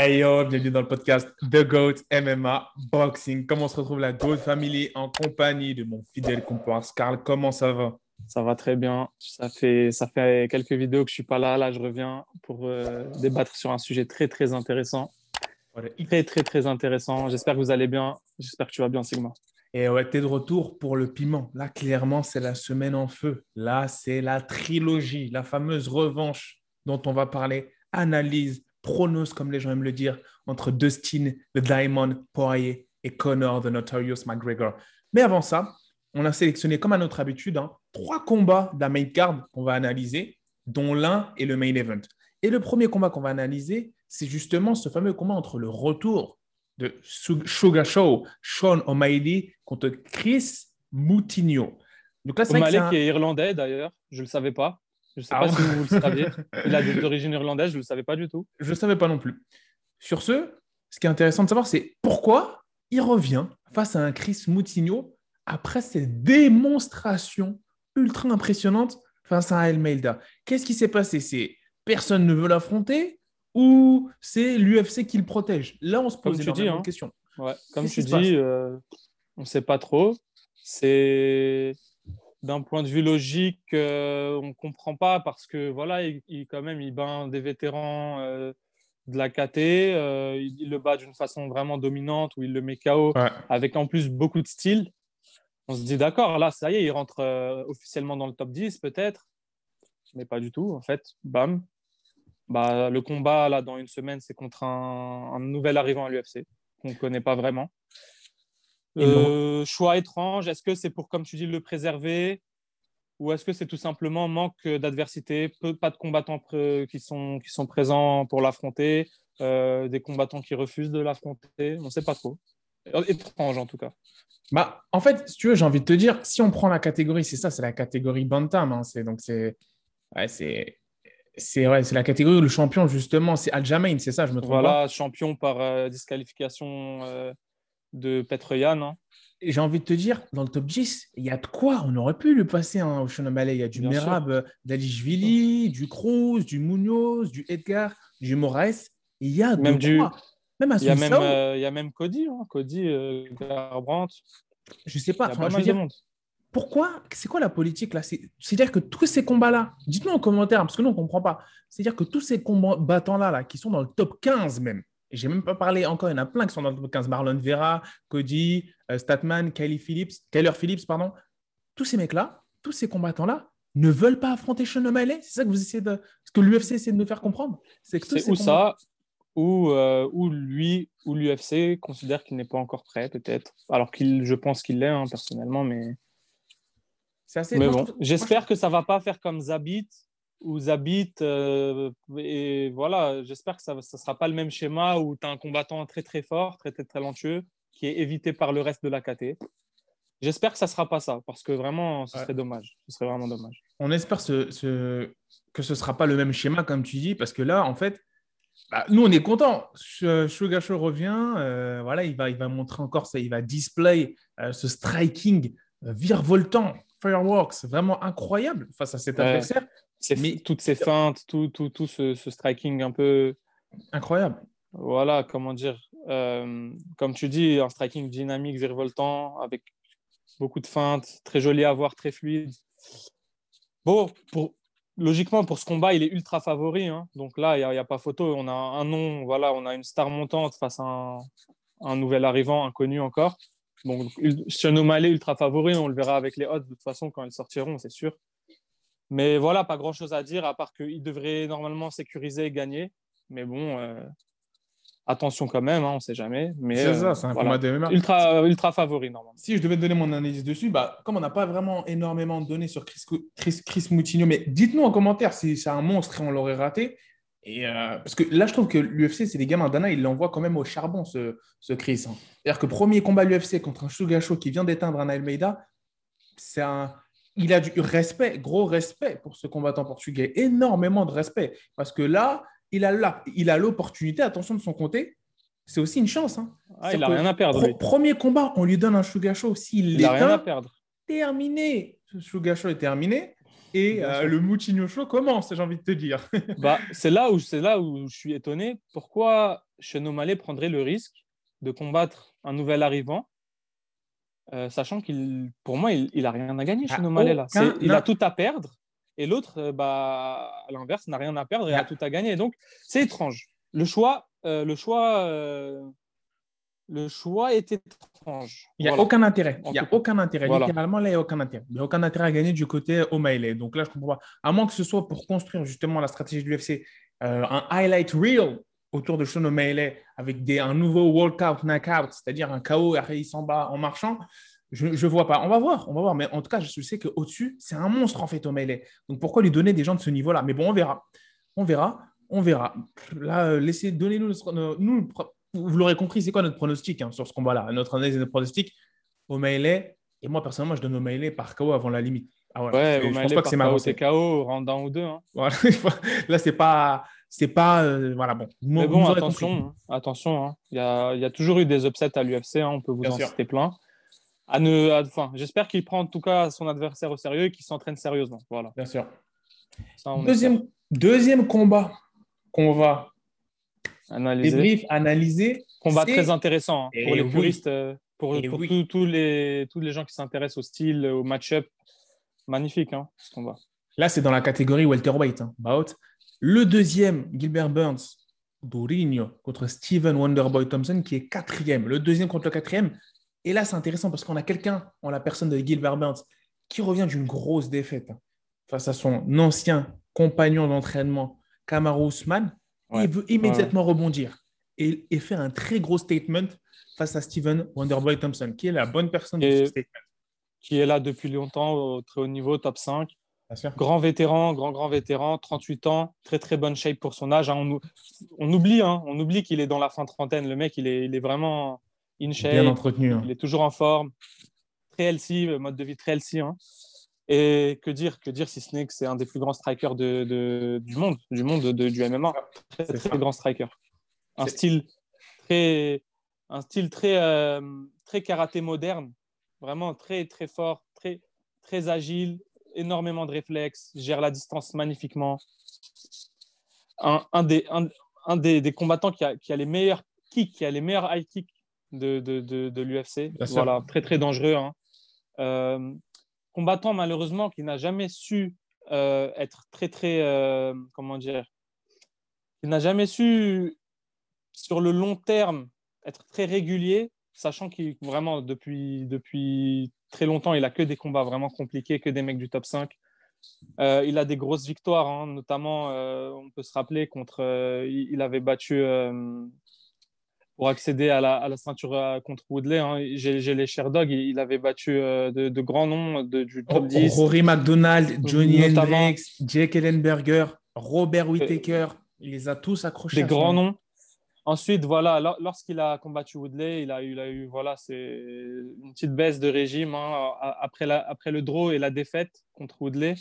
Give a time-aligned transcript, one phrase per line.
[0.00, 3.46] Hey yo, bienvenue dans le podcast The GOAT MMA Boxing.
[3.46, 7.72] Comment se retrouve la GOAT Family en compagnie de mon fidèle comparse Carl Comment ça
[7.72, 7.98] va?
[8.28, 9.08] Ça va très bien.
[9.18, 11.56] Ça fait, ça fait quelques vidéos que je suis pas là.
[11.56, 15.10] Là, je reviens pour euh, débattre sur un sujet très, très intéressant.
[16.06, 17.28] Très, très, très intéressant.
[17.28, 18.14] J'espère que vous allez bien.
[18.38, 19.32] J'espère que tu vas bien, Sigma.
[19.74, 21.50] Et ouais, tu es de retour pour le piment.
[21.54, 23.44] Là, clairement, c'est la semaine en feu.
[23.56, 27.72] Là, c'est la trilogie, la fameuse revanche dont on va parler.
[27.90, 33.62] Analyse, pronos, comme les gens aiment le dire, entre Dustin, The Diamond, Poirier et Connor,
[33.62, 34.74] The Notorious McGregor.
[35.12, 35.74] Mais avant ça,
[36.14, 39.74] on a sélectionné, comme à notre habitude, hein, trois combats la main card qu'on va
[39.74, 42.00] analyser, dont l'un est le main event.
[42.42, 46.38] Et le premier combat qu'on va analyser, c'est justement ce fameux combat entre le retour
[46.78, 51.76] de Sugar Show, Sean O'Malley contre Chris Moutinho.
[52.24, 54.80] Donc là, O'Malley qui est irlandais d'ailleurs, je ne le savais pas.
[55.18, 56.26] Je ne sais ah pas si vous le saviez.
[56.64, 58.46] Il a des origines irlandaises, je ne le savais pas du tout.
[58.60, 59.42] Je ne savais pas non plus.
[59.98, 60.54] Sur ce,
[60.90, 65.16] ce qui est intéressant de savoir, c'est pourquoi il revient face à un Chris Moutinho
[65.44, 67.60] après cette démonstration
[67.96, 70.20] ultra impressionnante face à Elmeida.
[70.44, 71.18] Qu'est-ce qui s'est passé?
[71.18, 73.20] C'est personne ne veut l'affronter
[73.54, 75.78] ou c'est l'UFC qui le protège?
[75.80, 76.80] Là, on se pose une hein.
[76.84, 77.12] question.
[77.74, 78.76] comme tu dis, euh,
[79.36, 80.16] on ne sait pas trop.
[80.54, 81.74] C'est
[82.42, 86.62] d'un point de vue logique, euh, on ne comprend pas parce que voilà, il, quand
[86.62, 88.52] même, il bat des vétérans euh,
[89.06, 92.76] de la KT, euh, il, le bat d'une façon vraiment dominante où il le met
[92.76, 93.12] KO
[93.48, 94.92] avec en plus beaucoup de style.
[95.66, 97.20] On se dit d'accord, là, ça y est, il rentre
[97.68, 99.26] officiellement dans le top 10 peut-être,
[100.14, 101.02] mais pas du tout en fait.
[101.24, 101.62] Bam.
[102.48, 106.46] Bah, le combat là dans une semaine, c'est contre un, un nouvel arrivant à l'UFC
[106.80, 107.70] qu'on ne connaît pas vraiment.
[108.96, 112.42] Euh, choix étrange, est-ce que c'est pour, comme tu dis, le préserver?
[113.18, 116.38] Ou est-ce que c'est tout simplement manque d'adversité, pas de combattants
[116.88, 121.76] qui sont, qui sont présents pour l'affronter, euh, des combattants qui refusent de l'affronter?
[121.78, 122.38] On ne sait pas trop.
[123.08, 123.92] Étrange en tout cas.
[124.52, 126.78] Bah, en fait, si tu veux, j'ai envie de te dire, si on prend la
[126.78, 128.72] catégorie, c'est ça, c'est la catégorie Bantam.
[128.72, 129.56] Hein, c'est, donc c'est,
[130.16, 130.78] ouais, c'est,
[131.36, 134.40] c'est, ouais, c'est la catégorie où le champion, justement, c'est Aljamain, c'est ça, je me
[134.40, 137.00] trompe Voilà, champion par euh, disqualification
[137.92, 138.82] de Petroyan.
[138.82, 138.94] Hein.
[139.40, 141.82] Et j'ai envie de te dire, dans le top 10, il y a de quoi
[141.86, 143.54] On aurait pu le passer hein, au Malais.
[143.54, 148.88] Il y a du Merab, euh, d'Alishvili, du Cruz, du Munoz, du Edgar, du Moraes.
[149.20, 150.12] Il y a de même quoi.
[150.60, 152.44] Même il, y a même, euh, il y a même Cody, hein.
[152.48, 154.12] Cody euh, Garbrandt.
[154.86, 155.30] Je sais pas.
[156.50, 158.02] pourquoi C'est quoi la politique là?
[158.02, 161.44] C'est-à-dire que tous ces combats-là, dites-nous en commentaire, parce que nous, on ne comprend pas.
[161.68, 165.42] C'est-à-dire que tous ces combattants-là, là, qui sont dans le top 15 même, j'ai même
[165.42, 167.08] pas parlé encore, il y en a plein qui sont dans le 15.
[167.08, 171.12] Marlon Vera, Cody, euh, Statman, Kylie Phillips, Kyler Phillips, pardon.
[171.74, 175.20] Tous ces mecs-là, tous ces combattants-là ne veulent pas affronter Sean O'Malley.
[175.22, 177.60] C'est ça que vous essayez de, ce que l'UFC essaie de nous faire comprendre.
[177.82, 178.74] C'est ou ça,
[179.36, 183.52] ou, euh, ou lui, ou l'UFC considère qu'il n'est pas encore prêt, peut-être?
[183.68, 185.96] Alors qu'il, je pense qu'il l'est hein, personnellement, mais.
[187.26, 187.58] C'est assez.
[187.58, 189.88] Mais bon, j'espère que ça va pas faire comme Zabit
[190.40, 195.16] où Zabit, euh, et voilà, j'espère que ça ne sera pas le même schéma où
[195.16, 198.60] tu as un combattant très très fort, très très talentueux, qui est évité par le
[198.60, 199.36] reste de la KT.
[200.20, 202.76] J'espère que ça ne sera pas ça, parce que vraiment, ce serait dommage.
[202.88, 203.62] Ce serait vraiment dommage.
[203.78, 205.12] On espère ce, ce...
[205.52, 207.74] que ce ne sera pas le même schéma, comme tu dis, parce que là, en
[207.74, 208.00] fait,
[208.70, 209.68] bah, nous, on est contents.
[209.74, 214.52] Sugasho revient, euh, voilà, il va, il va montrer encore ça, il va display euh,
[214.52, 219.64] ce striking virevoltant, fireworks, vraiment incroyable face à cet adversaire
[220.18, 220.36] mais...
[220.36, 223.34] toutes ces feintes, tout, tout, tout ce, striking un peu
[223.92, 224.40] incroyable.
[224.72, 229.62] Voilà, comment dire, euh, comme tu dis, un striking dynamique, virevoltant, avec
[230.38, 232.50] beaucoup de feintes, très joli à voir, très fluide.
[233.84, 234.54] Bon, pour,
[234.96, 236.86] logiquement, pour ce combat, il est ultra favori.
[236.86, 237.08] Hein.
[237.14, 238.34] Donc là, il n'y a, a, pas photo.
[238.36, 241.22] On a un nom, voilà, on a une star montante face à un,
[241.80, 243.36] un nouvel arrivant, inconnu encore.
[243.84, 244.10] Donc,
[244.84, 247.78] Malé, ultra favori, on le verra avec les odds de toute façon quand ils sortiront,
[247.78, 248.12] c'est sûr.
[249.10, 252.92] Mais voilà, pas grand chose à dire à part qu'il devrait normalement sécuriser et gagner.
[253.30, 254.00] Mais bon, euh,
[255.06, 256.52] attention quand même, hein, on ne sait jamais.
[256.70, 257.90] C'est ça, c'est un combat de MMA.
[257.90, 259.34] Ultra, ultra favori normalement.
[259.36, 262.46] Si je devais donner mon analyse dessus, bah, comme on n'a pas vraiment énormément de
[262.46, 263.02] données sur Chris,
[263.36, 266.98] Chris, Chris Moutinho, mais dites-nous en commentaire si c'est un monstre et on l'aurait raté.
[267.44, 269.70] Et euh, parce que là, je trouve que l'UFC, c'est des gamins.
[269.70, 272.04] Dana, il l'envoie quand même au charbon, ce, ce Chris.
[272.06, 272.14] Hein.
[272.42, 275.66] C'est-à-dire que premier combat l'UFC contre un Sugasho qui vient d'éteindre un Almeida,
[276.36, 276.92] c'est un
[277.38, 281.56] il a du respect, gros respect pour ce combattant portugais, énormément de respect.
[281.76, 285.16] Parce que là, il a il a l'opportunité, attention de son côté,
[285.68, 286.38] c'est aussi une chance.
[286.38, 286.50] Hein.
[286.80, 287.76] Ah, il n'a rien à perdre.
[287.78, 289.54] premier combat, on lui donne un Sugar Show.
[289.54, 290.74] S'il il n'a rien à perdre.
[291.06, 291.98] Terminé.
[292.06, 293.34] Ce Sugar Show est terminé.
[293.74, 296.26] Et euh, le Moutinho Show commence, j'ai envie de te dire.
[296.58, 298.80] bah, c'est là, où, là où je suis étonné.
[298.94, 301.26] Pourquoi Chenomale prendrait le risque
[301.60, 303.28] de combattre un nouvel arrivant,
[304.52, 307.32] euh, sachant qu'il, pour moi, il n'a rien à gagner, ah, Chenomale.
[307.32, 307.46] Là.
[307.80, 308.70] il a tout à perdre.
[309.16, 312.36] Et l'autre, euh, bah, à l'inverse, n'a rien à perdre et a tout à gagner.
[312.36, 312.54] Donc,
[312.84, 313.48] c'est étrange.
[313.72, 315.28] Le choix, le choix
[316.88, 318.66] le choix est étrange.
[318.78, 319.60] Il n'y a aucun intérêt.
[319.66, 320.48] Il n'y a aucun intérêt.
[320.48, 321.64] Littéralement, là, il n'y a aucun intérêt.
[321.68, 323.54] Il n'y a aucun intérêt à gagner du côté O'Malley.
[323.54, 324.18] Donc là, je comprends pas.
[324.42, 326.84] À moins que ce soit pour construire justement la stratégie de l'UFC,
[327.22, 328.60] euh, un highlight reel
[328.92, 333.24] autour de Sean O'Malley avec des, un nouveau walkout, knockout, c'est-à-dire un KO et il
[333.24, 334.18] s'en bat en marchant.
[334.70, 335.40] Je ne vois pas.
[335.44, 336.14] On va voir, on va voir.
[336.14, 338.84] Mais en tout cas, je sais qu'au-dessus, c'est un monstre en fait, O'Malley.
[339.08, 340.42] Donc pourquoi lui donner des gens de ce niveau-là?
[340.42, 341.04] Mais bon, on verra.
[341.56, 342.00] On verra.
[342.28, 342.74] On verra.
[343.16, 344.32] Là, euh, laissez, donnez-nous
[344.78, 345.08] nous,
[345.54, 347.68] vous l'aurez compris, c'est quoi notre pronostic hein, sur ce combat-là?
[347.72, 348.72] Notre analyse et notre pronostic,
[349.28, 352.30] O'Malley, et moi personnellement, je donne O'Malley par KO avant la limite.
[352.54, 355.04] Ah ouais, je pense pas que c'est ma C'est KO, rendant ou deux.
[355.04, 355.20] Hein.
[356.28, 357.04] Là, c'est pas.
[357.30, 357.82] C'est pas.
[357.84, 358.48] Euh, voilà, bon.
[358.62, 360.54] Mais bon, attention, hein, attention.
[360.70, 363.04] Il, y a, il y, a, toujours eu des upsets à l'UFC, on peut vous
[363.04, 363.72] en citer plein.
[364.46, 367.66] À ne, enfin, J'espère qu'il prend en tout cas son adversaire au sérieux et qu'il
[367.66, 368.38] s'entraîne sérieusement.
[368.48, 368.72] Voilà.
[368.74, 369.06] Bien sûr.
[370.24, 371.92] deuxième, deuxième combat
[372.50, 373.08] qu'on va
[374.08, 374.56] analyser.
[374.56, 375.64] Débrief, analyser.
[375.80, 380.14] Combat très intéressant hein, pour les puristes, euh, pour, tous, les, tous les gens qui
[380.14, 381.66] s'intéressent au style, au match-up.
[382.46, 383.56] Magnifique hein, ce combat.
[383.98, 385.42] Là, c'est dans la catégorie welterweight.
[385.42, 385.54] Hein,
[386.40, 388.16] Le deuxième, Gilbert Burns,
[388.62, 391.88] Dourinho contre Steven Wonderboy Thompson, qui est quatrième.
[391.88, 392.98] Le deuxième contre le quatrième.
[393.44, 396.22] Et là, c'est intéressant parce qu'on a quelqu'un, en la personne de Gilbert Burns,
[396.68, 398.18] qui revient d'une grosse défaite hein,
[398.68, 402.52] face à son ancien compagnon d'entraînement, Kamaru Usman
[402.94, 404.38] il veut immédiatement rebondir
[404.78, 406.48] et, et, faire un très gros statement
[406.96, 410.00] face à Steven Wonderboy Thompson, qui est la bonne personne de ce statement.
[410.60, 413.10] Qui est là depuis longtemps au très haut niveau, top 5.
[413.76, 417.48] Grand vétéran, grand, grand vétéran, 38 ans, très, très bonne shape pour son âge.
[417.48, 417.56] Hein.
[417.56, 417.80] On,
[418.38, 420.46] on, oublie, hein, on oublie qu'il est dans la fin trentaine.
[420.46, 421.80] Le mec, il est, il est vraiment
[422.20, 422.52] in shape.
[422.52, 423.14] Bien entretenu.
[423.14, 423.22] Hein.
[423.24, 424.10] Il est toujours en forme.
[424.90, 426.40] Très healthy, mode de vie très healthy.
[427.28, 429.94] Et que dire, que dire si ce n'est que c'est un des plus grands strikers
[429.94, 432.32] de, du monde, du monde de, du MMA.
[432.70, 433.66] Très, très grand striker.
[434.36, 434.84] Un style
[435.44, 436.02] très,
[436.50, 437.60] un style très, euh,
[438.04, 439.12] très karaté moderne,
[439.60, 441.20] vraiment très, très fort, très,
[441.62, 442.40] très agile,
[442.78, 445.38] énormément de réflexes, gère la distance magnifiquement.
[446.98, 447.66] Un, un des,
[448.26, 451.14] un, des, des, combattants qui a, qui a, les meilleurs kicks, qui a les meilleurs
[451.14, 451.52] high kicks
[451.92, 453.32] de, de, de, l'UFC.
[453.50, 454.54] Voilà, très, très dangereux.
[454.54, 454.72] Hein.
[455.38, 455.94] Euh,
[456.52, 458.56] combattant malheureusement qui n'a jamais su
[458.90, 461.44] euh, être très très euh, comment dire
[462.60, 463.78] qui n'a jamais su
[464.52, 465.68] sur le long terme
[466.04, 471.24] être très régulier sachant qu'il vraiment depuis depuis très longtemps il a que des combats
[471.24, 472.90] vraiment compliqués que des mecs du top 5
[473.80, 475.88] euh, il a des grosses victoires hein, notamment
[476.36, 477.40] on peut se rappeler contre
[477.86, 478.82] il, avait battu
[480.58, 482.78] pour accéder à la, ceinture euh, contre Woodley.
[482.78, 482.98] Hein.
[483.14, 487.14] J'ai les Sherdog, il, il avait battu euh, de, grands noms de, du top 10.
[487.14, 491.86] Rory McDonald, Johnny Hendricks, Jake Ellenberger, Robert Whittaker,
[492.18, 493.22] il les a tous accrochés.
[493.22, 493.76] Des grands noms.
[494.48, 499.94] Ensuite, voilà, lorsqu'il a combattu Woodley, il a eu, voilà, une petite baisse de régime
[499.94, 503.14] hein, après, le draw et la défaite contre Woodley.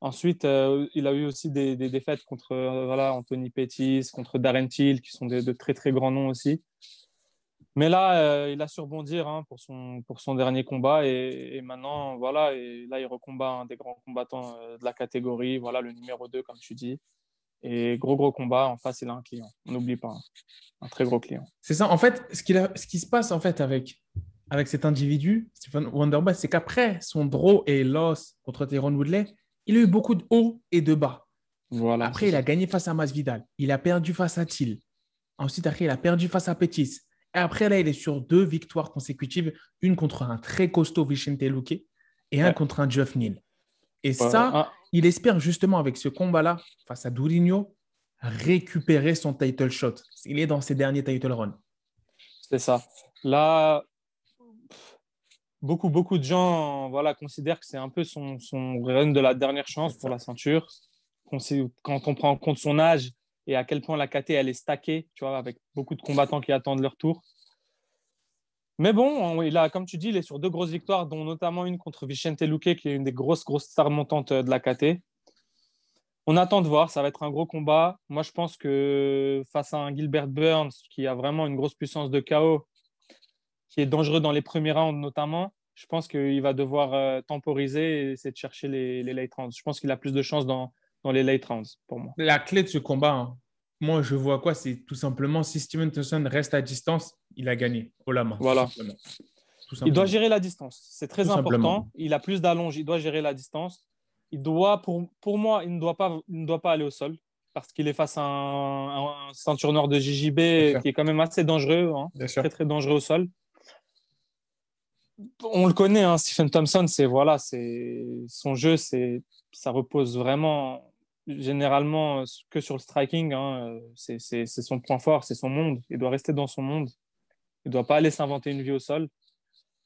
[0.00, 4.68] Ensuite, euh, il a eu aussi des, défaites contre euh, voilà, Anthony Pettis, contre Darren
[4.68, 6.62] Till, qui sont de très très grands noms aussi.
[7.74, 12.52] Mais là, euh, il a su rebondir hein, pour, son, dernier combat et, maintenant, voilà,
[12.52, 16.58] là, il recombat un des grands combattants de la catégorie, voilà, le numéro 2, comme
[16.60, 17.00] tu dis.
[17.62, 19.50] Et gros, gros combat, en face, il a un client.
[19.66, 20.20] On n'oublie pas, hein.
[20.80, 21.44] un très gros client.
[21.60, 24.00] C'est ça, en fait, ce, a, ce qui se passe en fait avec,
[24.50, 29.26] avec cet individu, Stephen Wonderboy, c'est qu'après son draw et loss contre Tyrone Woodley,
[29.66, 31.26] il a eu beaucoup de hauts et de bas.
[31.70, 33.44] Voilà, après, il a gagné face à Masvidal.
[33.58, 34.78] Il a perdu face à Thiel.
[35.38, 37.00] Ensuite, après, il a perdu face à Pettis.
[37.34, 39.52] Et après, là, il est sur deux victoires consécutives.
[39.82, 41.82] Une contre un très costaud Vicente Luque
[42.30, 43.42] et un contre un Jeff Neal.
[44.02, 47.74] Et ça, il espère justement avec ce combat-là, face à Dourinho,
[48.20, 49.94] récupérer son title shot.
[50.24, 51.58] Il est dans ses derniers title runs.
[52.48, 52.82] C'est ça.
[53.24, 53.82] Là,
[55.60, 59.34] beaucoup, beaucoup de gens voilà, considèrent que c'est un peu son, son run de la
[59.34, 60.66] dernière chance pour la ceinture.
[61.82, 63.10] Quand on prend en compte son âge
[63.46, 66.40] et à quel point la KT elle est stackée, tu vois, avec beaucoup de combattants
[66.40, 67.22] qui attendent leur tour.
[68.78, 71.64] Mais bon, il a, comme tu dis, il est sur deux grosses victoires, dont notamment
[71.64, 75.00] une contre Vicente Luque, qui est une des grosses, grosses stars montantes de la KT.
[76.26, 77.98] On attend de voir, ça va être un gros combat.
[78.08, 82.10] Moi, je pense que face à un Gilbert Burns, qui a vraiment une grosse puissance
[82.10, 82.66] de KO,
[83.68, 88.08] qui est dangereux dans les premiers rounds notamment, je pense qu'il va devoir euh, temporiser
[88.08, 89.56] et essayer de chercher les, les late rounds.
[89.56, 90.72] Je pense qu'il a plus de chances dans,
[91.04, 92.12] dans, les late rounds pour moi.
[92.16, 93.38] La clé de ce combat, hein,
[93.80, 94.54] moi, je vois quoi?
[94.54, 98.36] C'est tout simplement si Steven Thompson reste à distance, il a gagné au la main.
[98.40, 98.68] Voilà.
[99.84, 100.86] il doit gérer la distance.
[100.90, 101.88] C'est très important.
[101.94, 102.76] Il a plus d'allonge.
[102.76, 103.86] Il doit gérer la distance.
[104.32, 106.90] Il doit, pour, pour moi, il ne, doit pas, il ne doit pas aller au
[106.90, 107.16] sol
[107.52, 111.44] parce qu'il est face à un, ceinture noire de JJB qui est quand même assez
[111.44, 111.92] dangereux.
[111.94, 112.10] Hein.
[112.26, 113.28] très, très dangereux au sol
[115.42, 120.82] on le connaît, hein, Stephen Thompson, c'est voilà, c'est son jeu, c'est ça repose vraiment
[121.26, 123.32] généralement que sur le striking.
[123.32, 125.80] Hein, c'est son point fort, c'est son monde.
[125.90, 126.88] Il doit rester dans son monde.
[127.64, 129.08] Il ne doit pas aller s'inventer une vie au sol.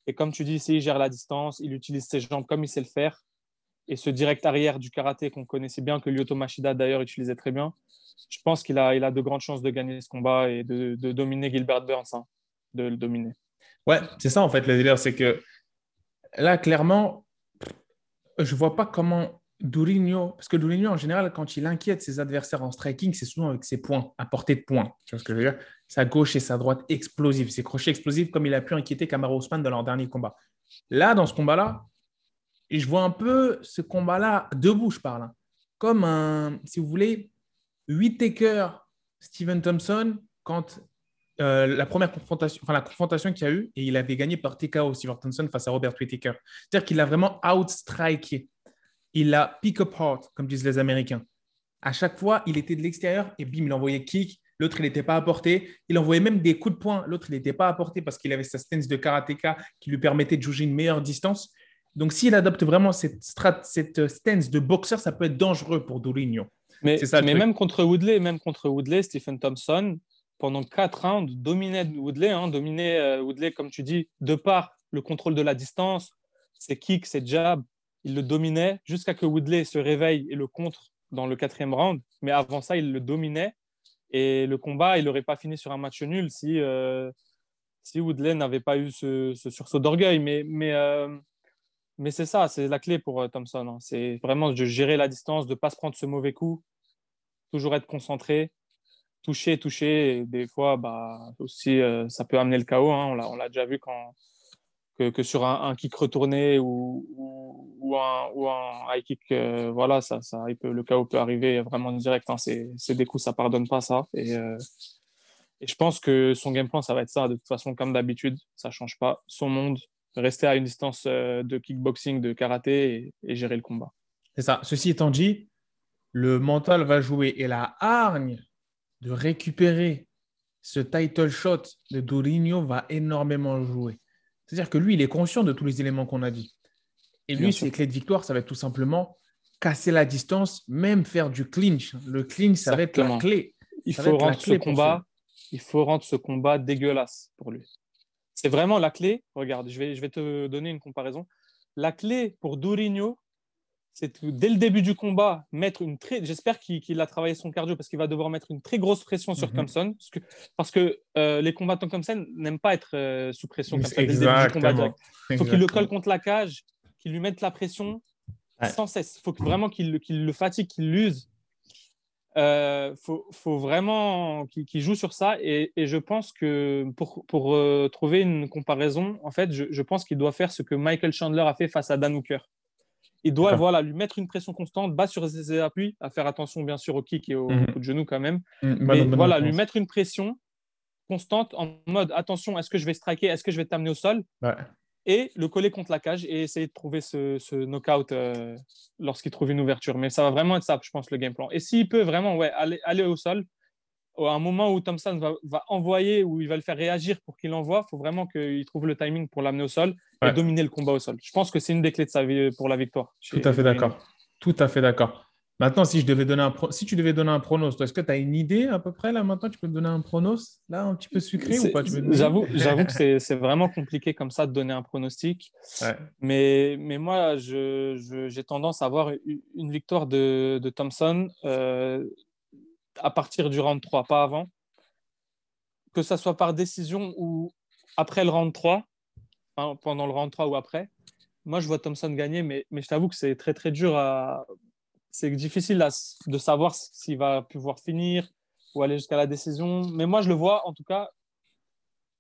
[0.07, 2.81] Et comme tu dis, il gère la distance, il utilise ses jambes comme il sait
[2.81, 3.23] le faire.
[3.89, 7.53] Et ce direct arrière du karaté qu'on connaissait bien, que Lyoto Machida d'ailleurs utilisait très
[7.53, 7.75] bien,
[8.29, 11.83] je pense qu'il a, de grandes chances de gagner ce combat et de, dominer Gilbert
[11.83, 12.25] Burns, hein,
[12.75, 13.33] de le dominer.
[13.87, 15.43] Ouais, c'est ça en fait le délire, c'est que
[16.37, 17.27] là, clairement,
[18.39, 22.63] je vois pas comment Dourinho, parce que Dourinho, en général, quand il inquiète ses adversaires
[22.63, 24.93] en striking, c'est souvent avec ses points, à portée de points.
[25.05, 25.59] Tu vois ce que je veux dire?
[25.89, 29.39] Sa gauche et sa droite explosives, ses crochets explosifs, comme il a pu inquiéter Kamaru
[29.39, 30.35] Usman dans leur dernier combat.
[30.89, 31.85] Là, dans ce combat-là,
[32.71, 35.35] je vois un peu ce combat-là, debout, je parle, hein.
[35.79, 37.31] comme un, si vous voulez,
[37.89, 38.69] 8 taker
[39.21, 40.81] Steven Thompson quand
[41.41, 44.37] euh, la première confrontation, enfin la confrontation qu'il y a eu, et il avait gagné
[44.37, 46.33] par TKO, Steve Thompson, face à Robert Whittaker.
[46.69, 48.49] C'est-à-dire qu'il a vraiment outstriké.
[49.15, 51.23] Il a pick apart, comme disent les Américains.
[51.83, 54.41] À chaque fois, il était de l'extérieur et bim, il envoyait kick.
[54.59, 55.71] L'autre, il n'était pas à portée.
[55.89, 57.03] Il envoyait même des coups de poing.
[57.07, 59.99] L'autre, il n'était pas à portée parce qu'il avait sa stance de karatéka qui lui
[59.99, 61.51] permettait de juger une meilleure distance.
[61.97, 63.23] Donc, s'il adopte vraiment cette,
[63.63, 66.45] cette stance de boxeur, ça peut être dangereux pour Dourinho.
[66.83, 69.99] Mais, ça, mais même contre Woodley, même contre Woodley, Stephen Thompson,
[70.39, 75.03] pendant quatre rounds, dominait Woodley, hein, dominait euh, Woodley, comme tu dis, de par le
[75.03, 76.11] contrôle de la distance,
[76.59, 77.63] ses kicks, ses jabs,
[78.05, 82.01] il le dominait jusqu'à que Woodley se réveille et le contre dans le quatrième round.
[82.23, 83.55] Mais avant ça, il le dominait.
[84.13, 87.13] Et le combat, il n'aurait pas fini sur un match nul si, euh,
[87.83, 90.19] si Woodley n'avait pas eu ce, sursaut d'orgueil.
[90.19, 91.17] Mais, mais, euh,
[91.99, 93.67] mais c'est ça, c'est la clé pour Thompson.
[93.69, 93.79] Hein.
[93.81, 96.63] C'est vraiment de gérer la distance, de ne pas se prendre ce mauvais coup,
[97.53, 98.53] toujours être concentré
[99.23, 100.19] toucher, toucher.
[100.19, 102.91] Et des fois, bah, aussi, euh, ça peut amener le chaos.
[102.91, 103.17] Hein.
[103.21, 104.15] On l'a déjà vu quand,
[105.09, 107.07] que, sur un, kick retourné ou,
[107.97, 108.49] un, ou
[108.93, 112.29] high kick, euh, voilà, ça, ça, peut, le chaos peut arriver vraiment direct.
[112.29, 112.37] Hein.
[112.37, 114.03] C'est des coups, ça pardonne pas ça.
[114.15, 114.57] Et, euh,
[115.61, 117.29] et je pense que son game plan, ça va être ça.
[117.29, 119.23] De toute façon, comme d'habitude, ça change pas.
[119.27, 119.79] Son monde,
[120.17, 123.93] rester à une distance de kickboxing, de karaté et, gérer le combat.
[124.37, 124.61] C'est ça.
[124.63, 125.49] Ceci étant dit,
[126.13, 128.43] le mental va jouer et la hargne
[129.01, 130.07] de récupérer
[130.63, 133.99] ce title shot de Dourinho va énormément jouer.
[134.51, 136.57] C'est-à-dire que lui, il est conscient de tous les éléments qu'on a dit.
[137.29, 139.17] Et lui, ses clés de victoire, ça va être tout simplement
[139.61, 141.95] casser la distance, même faire du clinch.
[142.05, 143.55] Le clinch, ça va être la clé.
[143.85, 145.05] Il faut rendre ce combat,
[145.53, 147.65] il faut rendre ce combat dégueulasse pour lui.
[148.35, 149.23] C'est vraiment la clé.
[149.37, 151.29] Regarde, je vais, je vais te donner une comparaison.
[151.77, 153.20] La clé pour Dourinho,
[154.01, 156.25] c'est dès le début du combat, mettre une très.
[156.25, 159.35] J'espère qu'il a travaillé son cardio parce qu'il va devoir mettre une très grosse pression
[159.35, 159.57] sur mhm.
[159.57, 159.95] Thompson.
[159.99, 160.19] Parce que,
[160.57, 163.97] parce que euh, les combattants comme Thompson n'aiment pas être euh, sous pression comme ça
[163.97, 164.95] dès le début du combat
[165.29, 166.65] Il faut qu'il le colle contre la cage,
[166.99, 168.01] qu'il lui mette la pression
[168.63, 169.19] sans cesse.
[169.19, 171.29] Il faut vraiment qu'il le fatigue, qu'il l'use.
[172.37, 175.37] Il euh, faut, faut, vraiment qu'il joue sur ça.
[175.43, 177.59] Et, et, je pense que pour, pour
[177.91, 181.43] trouver une comparaison, en fait, je, je pense qu'il doit faire ce que Michael Chandler
[181.43, 182.49] a fait face à Dan Hooker.
[183.23, 186.63] Il doit voilà, lui mettre une pression constante, bas sur ses appuis, à faire attention
[186.63, 187.73] bien sûr au kick et au mhm.
[187.73, 188.41] coup de genou quand même.
[188.63, 188.79] Mhm.
[188.81, 190.39] Mais voilà, lui mettre une pression
[191.09, 193.95] constante en mode attention, est-ce que je vais striker, est-ce que je vais t'amener au
[193.95, 194.23] sol?
[195.07, 198.55] Et le coller contre la cage et essayer de trouver ce, ce knockout euh,
[198.99, 199.97] lorsqu'il trouve une ouverture.
[199.97, 201.51] Mais ça va vraiment être ça, je pense, le game plan.
[201.51, 203.45] Et s'il peut vraiment ouais, aller, aller au sol,
[204.29, 207.53] à un moment où Thompson va, envoyer, où il va le faire réagir pour qu'il
[207.55, 210.69] envoie, il faut vraiment qu'il trouve le timing pour l'amener au sol et dominer le
[210.69, 211.17] combat au sol.
[211.23, 213.15] Je pense que c'est une des clés de sa vie pour la victoire.
[213.31, 213.99] Tout à fait d'accord.
[214.39, 215.31] Tout à fait d'accord.
[215.61, 218.11] Maintenant, si, je devais donner un si tu devais donner un pronos, est-ce que tu
[218.11, 220.85] as une idée à peu près là maintenant Tu peux me donner un pronos là
[220.85, 224.73] un petit peu sucré ou pas J'avoue, que c'est vraiment compliqué comme ça de donner
[224.73, 225.53] un pronostic.
[226.23, 229.13] Mais, mais moi, j'ai tendance à avoir
[229.55, 231.29] une victoire de, de Thompson.
[231.45, 232.07] Euh,
[233.03, 234.49] à partir du round 3, pas avant.
[235.93, 237.53] Que ça soit par décision ou
[237.97, 238.85] après le round 3,
[239.57, 240.89] hein, pendant le round 3 ou après.
[241.45, 244.47] Moi, je vois Thompson gagner, mais, mais je t'avoue que c'est très, très dur à.
[245.11, 245.85] C'est difficile
[246.27, 248.29] de savoir s'il va pouvoir finir
[248.75, 249.83] ou aller jusqu'à la décision.
[249.91, 251.11] Mais moi, je le vois, en tout cas,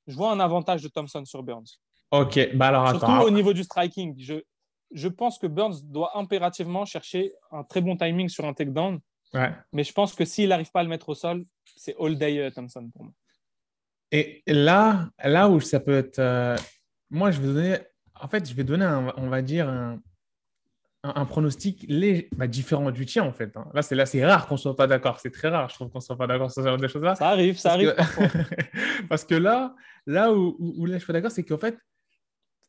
[0.08, 1.78] je vois un avantage de Thompson sur Burns.
[2.10, 4.16] Ok, bah alors Surtout au niveau du striking.
[4.18, 4.42] Je,
[4.90, 9.00] je pense que Burns doit impérativement chercher un très bon timing sur un takedown.
[9.34, 9.52] Ouais.
[9.72, 11.44] Mais je pense que s'il n'arrive pas à le mettre au sol,
[11.76, 13.12] c'est all day euh, Thompson pour moi.
[14.12, 16.18] Et là, là où ça peut être.
[16.18, 16.56] euh,
[17.10, 17.78] moi, je vais donner.
[18.20, 20.00] En fait, je vais donner, un- on va dire, un,
[21.04, 23.56] un- un pronostic lég- bah, différent du tien, en fait.
[23.56, 23.66] hein.
[23.72, 25.20] Là, c'est là, c'est rare qu'on ne soit pas d'accord.
[25.20, 27.14] C'est très rare, je trouve qu'on ne soit pas d'accord sur ce genre de choses-là.
[27.14, 27.94] Ça arrive, ça Parce arrive.
[27.94, 29.06] que-.
[29.08, 29.74] Parce que là,
[30.06, 31.78] là où, où- où là, je suis d'accord, c'est qu'en fait,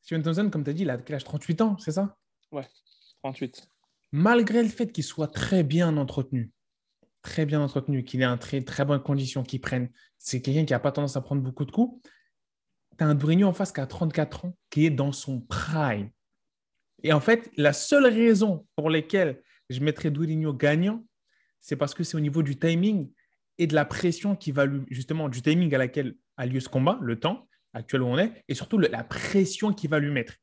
[0.03, 1.24] Steven Thompson, comme tu as dit, il a quel âge?
[1.24, 2.15] 38 ans, c'est ça?
[3.24, 3.68] 38.
[4.12, 6.51] Malgré le fait qu'il soit très bien entretenu,
[7.22, 10.74] très bien entretenu, qu'il ait un très, très bonne condition, qu'il prenne, c'est quelqu'un qui
[10.74, 12.01] n'a pas tendance à prendre beaucoup de coups.
[12.98, 16.10] Tu as un Dourinho en face qui a 34 ans, qui est dans son prime.
[17.03, 21.06] Et en fait, la seule raison pour laquelle je mettrais Dourinho gagnant,
[21.62, 23.12] c'est parce que c'est au niveau du timing
[23.58, 26.70] et de la pression qui va lui, justement, du timing à laquelle a lieu ce
[26.70, 30.34] combat, le temps actuel où on est, et surtout la pression qu'il va lui mettre.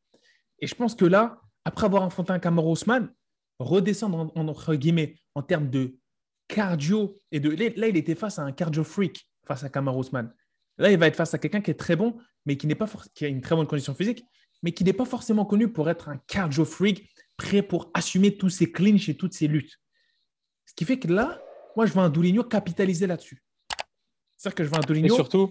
[0.60, 2.74] Et je pense que là, après avoir affronté un Kamaru
[3.58, 5.98] redescendre en, en- entre guillemets en termes de
[6.48, 10.32] cardio et de là il était face à un cardio freak face à Kamaru Usman.
[10.78, 12.88] Là il va être face à quelqu'un qui est très bon mais qui n'est pas
[13.14, 14.24] qui a une très bonne condition physique
[14.62, 18.50] mais qui n'est pas forcément connu pour être un cardio freak prêt pour assumer tous
[18.50, 19.78] ses clinches et toutes ses luttes.
[20.66, 21.40] Ce qui fait que là,
[21.76, 23.42] moi je vois un Douligno capitaliser là-dessus.
[24.36, 25.50] C'est-à-dire que je vois un Et Douligno surtout,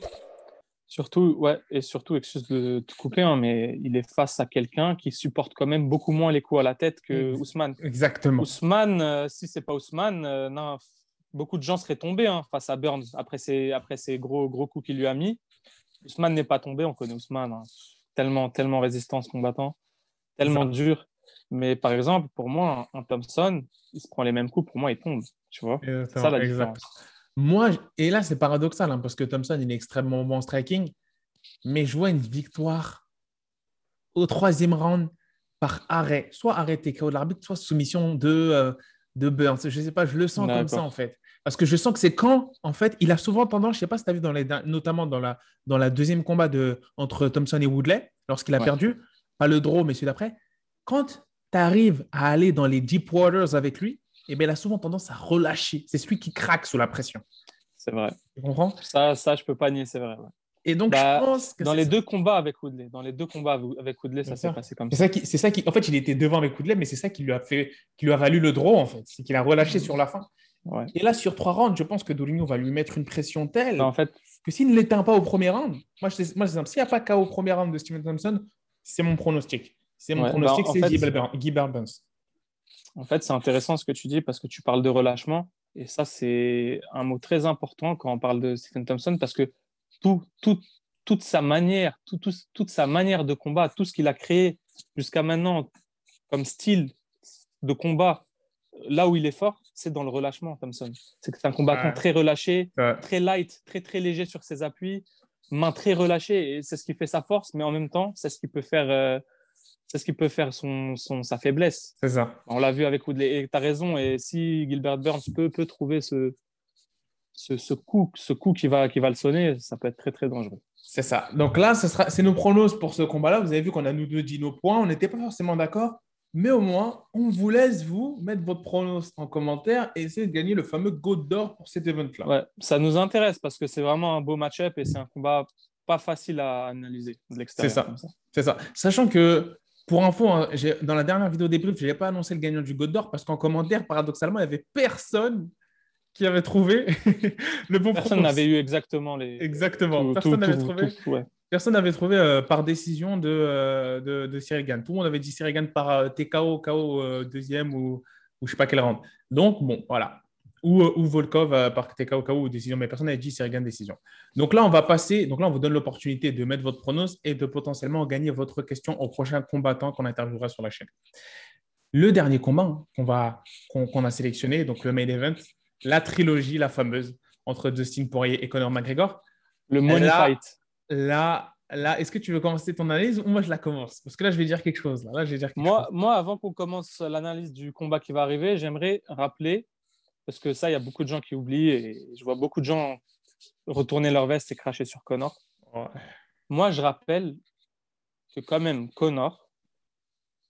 [0.88, 4.96] surtout, ouais, et surtout, excuse de te couper, hein, mais il est face à quelqu'un
[4.96, 7.76] qui supporte quand même beaucoup moins les coups à la tête que Ousmane.
[7.80, 8.44] exactement.
[8.44, 10.78] Ousmane, euh, si c'est pas Ousmane, euh, non,
[11.34, 14.86] beaucoup de gens seraient tombés hein, face à Burns après ces, après gros, gros coups
[14.88, 15.40] qu'il lui a mis.
[16.06, 17.52] Ousmane n'est pas tombé, on connaît Ousmane.
[17.52, 17.64] hein.
[18.16, 19.78] Tellement, tellement résistant ce combattant,
[20.38, 21.08] tellement dur.
[21.52, 23.64] Mais par exemple, pour moi, un, Thompson,
[23.94, 25.22] il se prend les mêmes coups, pour moi, il tombe.
[25.50, 26.82] Tu vois Exactement, ça la exact.
[27.38, 30.92] Moi, et là, c'est paradoxal hein, parce que Thompson, il est extrêmement bon en striking,
[31.64, 33.08] mais je vois une victoire
[34.16, 35.08] au troisième round
[35.60, 38.72] par arrêt, soit arrêt TKO de l'arbitre, soit soumission de, euh,
[39.16, 39.60] de Burns.
[39.70, 41.18] Je ne sais pas, je le sens comme ça en fait.
[41.44, 43.80] Parce que je sens que c'est quand, en fait, il a souvent tendance, je ne
[43.82, 46.50] sais pas si tu as vu, dans les, notamment dans la, dans la deuxième combat
[46.50, 48.66] de, entre Thompson et Woodley, lorsqu'il a Ouais.
[48.66, 49.00] perdu,
[49.38, 50.36] pas le draw, mais celui d'après,
[50.84, 54.56] quand tu arrives à aller dans les deep waters avec lui, eh bien, il a
[54.56, 55.86] souvent tendance à relâcher.
[55.88, 57.22] C'est celui qui craque sous la pression.
[57.78, 58.12] C'est vrai.
[58.36, 58.74] Tu comprends?
[58.82, 60.16] Ça, ça, je peux pas nier, c'est vrai.
[60.18, 60.30] ouais.
[60.66, 61.90] Et donc, Bah, je pense que Dans les ça.
[61.92, 65.14] deux combats avec Woodley, dans les deux combats avec Woodley, ça s'est passé comme C'est
[65.14, 65.26] ça.
[65.26, 67.32] c'est ça qui, en fait, il était devant avec Woodley, mais c'est ça qui lui
[67.32, 69.96] a fait, qui lui a valu le draw en fait, c'est qu'il a relâché sur
[69.96, 70.28] la fin.
[70.66, 70.86] Ouais.
[70.96, 73.78] Et là, sur trois rounds, je pense que Doligno va lui mettre une pression telle
[73.78, 74.12] Bah, en fait,
[74.44, 76.48] que s'il ne l'éteint pas au premier round, moi, je- moi.
[76.48, 78.44] S'il n'y a pas KO au premier round de Steven Thompson,
[78.84, 79.78] c'est mon pronostic.
[79.98, 80.82] C'est mon Ouais, pronostic, bah, c'est
[81.38, 81.52] Guy Guy.
[82.98, 85.48] En fait, c'est intéressant ce que tu dis parce que tu parles de relâchement.
[85.76, 89.52] Et ça, c'est un mot très important quand on parle de Stephen Thompson parce que
[90.02, 90.60] tout, tout-
[91.06, 94.58] toute sa manière, tout- tout- toute sa manière de combat, tout ce qu'il a créé
[94.96, 95.70] jusqu'à maintenant
[96.30, 96.92] comme style
[97.62, 98.26] de combat,
[98.90, 100.92] là où il est fort, c'est dans le relâchement, Thompson.
[101.22, 101.94] C'est un combattant Ouais.
[101.94, 103.00] très relâché, Ouais.
[103.00, 105.04] très light, très très léger sur ses appuis,
[105.52, 106.58] main très relâchée.
[106.58, 108.62] Et c'est ce qui fait sa force, mais en même temps, c'est ce qui peut
[108.62, 109.20] faire, euh,
[109.88, 111.96] c'est ce qui peut faire son, son- sa faiblesse.
[112.02, 112.44] C'est ça.
[112.48, 113.40] On l'a vu avec Woodley.
[113.40, 113.98] Et tu as raison.
[113.98, 116.34] Et si Gilbert Burns peut, peut trouver ce,
[117.34, 120.12] ce, ce coup, ce coup qui, va, qui va le sonner, ça peut être très,
[120.12, 120.60] très dangereux.
[120.76, 121.30] C'est ça.
[121.34, 123.40] Donc là, ce sera, c'est nos pronos pour ce combat-là.
[123.40, 124.78] Vous avez vu qu'on a nous deux dit nos points.
[124.80, 126.02] On n'était pas forcément d'accord,
[126.34, 130.32] mais au moins, on vous laisse vous mettre votre pronos en commentaire et essayer de
[130.32, 132.28] gagner le fameux Goat d'or pour cet event-là.
[132.28, 135.46] Ouais, ça nous intéresse parce que c'est vraiment un beau match-up et c'est un combat
[135.86, 137.72] pas facile à analyser de l'extérieur.
[137.72, 138.14] C'est ça.
[138.34, 138.58] C'est ça.
[138.74, 140.50] Sachant que, pour info, hein,
[140.82, 143.24] dans la dernière vidéo débrief, je n'avais pas annoncé le gagnant du God d'or parce
[143.24, 145.50] qu'en commentaire, paradoxalement, il n'y avait personne
[146.14, 146.86] qui avait trouvé
[147.70, 149.38] le bon Personne n'avait eu exactement les.
[149.40, 150.04] Exactement.
[150.04, 150.92] tout- personne n'avait trouvé.
[150.92, 151.26] tout- ouais.
[151.50, 154.84] Personne n'avait trouvé euh, par décision de, euh, de, Gann.
[154.84, 158.04] Tout le monde avait dit Cyril Gann par euh, TKO, KO euh, deuxième ou,
[158.42, 158.98] ou je sais pas quel round.
[159.32, 160.22] Donc, bon, voilà.
[160.64, 163.96] Ou, ou Volkov par TKO, KO ou décision, mais personne n'avait dit Cyril Gann décision.
[164.36, 165.26] Donc là, on va passer.
[165.28, 168.62] Donc là, on vous donne l'opportunité de mettre votre pronos et de potentiellement gagner votre
[168.64, 170.88] question au prochain combattant qu'on interviewera sur la chaîne.
[171.94, 175.36] Le dernier combat hein, qu'on va qu'on qu'on a sélectionné, donc le main event,
[175.84, 179.22] la trilogie, la fameuse, entre Dustin Poirier et Conor McGregor.
[179.70, 180.58] Le money Là- fight.
[180.90, 184.02] Là, là est-ce que tu veux commencer ton analyse ou moi je la commence?
[184.02, 185.06] Parce que là, je vais dire quelque chose.
[185.06, 185.88] Là, Là, je vais dire quelque Moi, chose.
[185.94, 189.66] moi, avant qu'on commence l'analyse du combat qui va arriver, j'aimerais rappeler,
[190.28, 192.60] parce que ça, il y a beaucoup de gens qui oublient et je vois beaucoup
[192.60, 192.98] de gens
[193.66, 195.34] retourner leur veste et cracher sur Connor.
[195.74, 195.88] Ouais.
[196.50, 197.38] Moi, je rappelle
[198.36, 199.48] que quand même, Connor,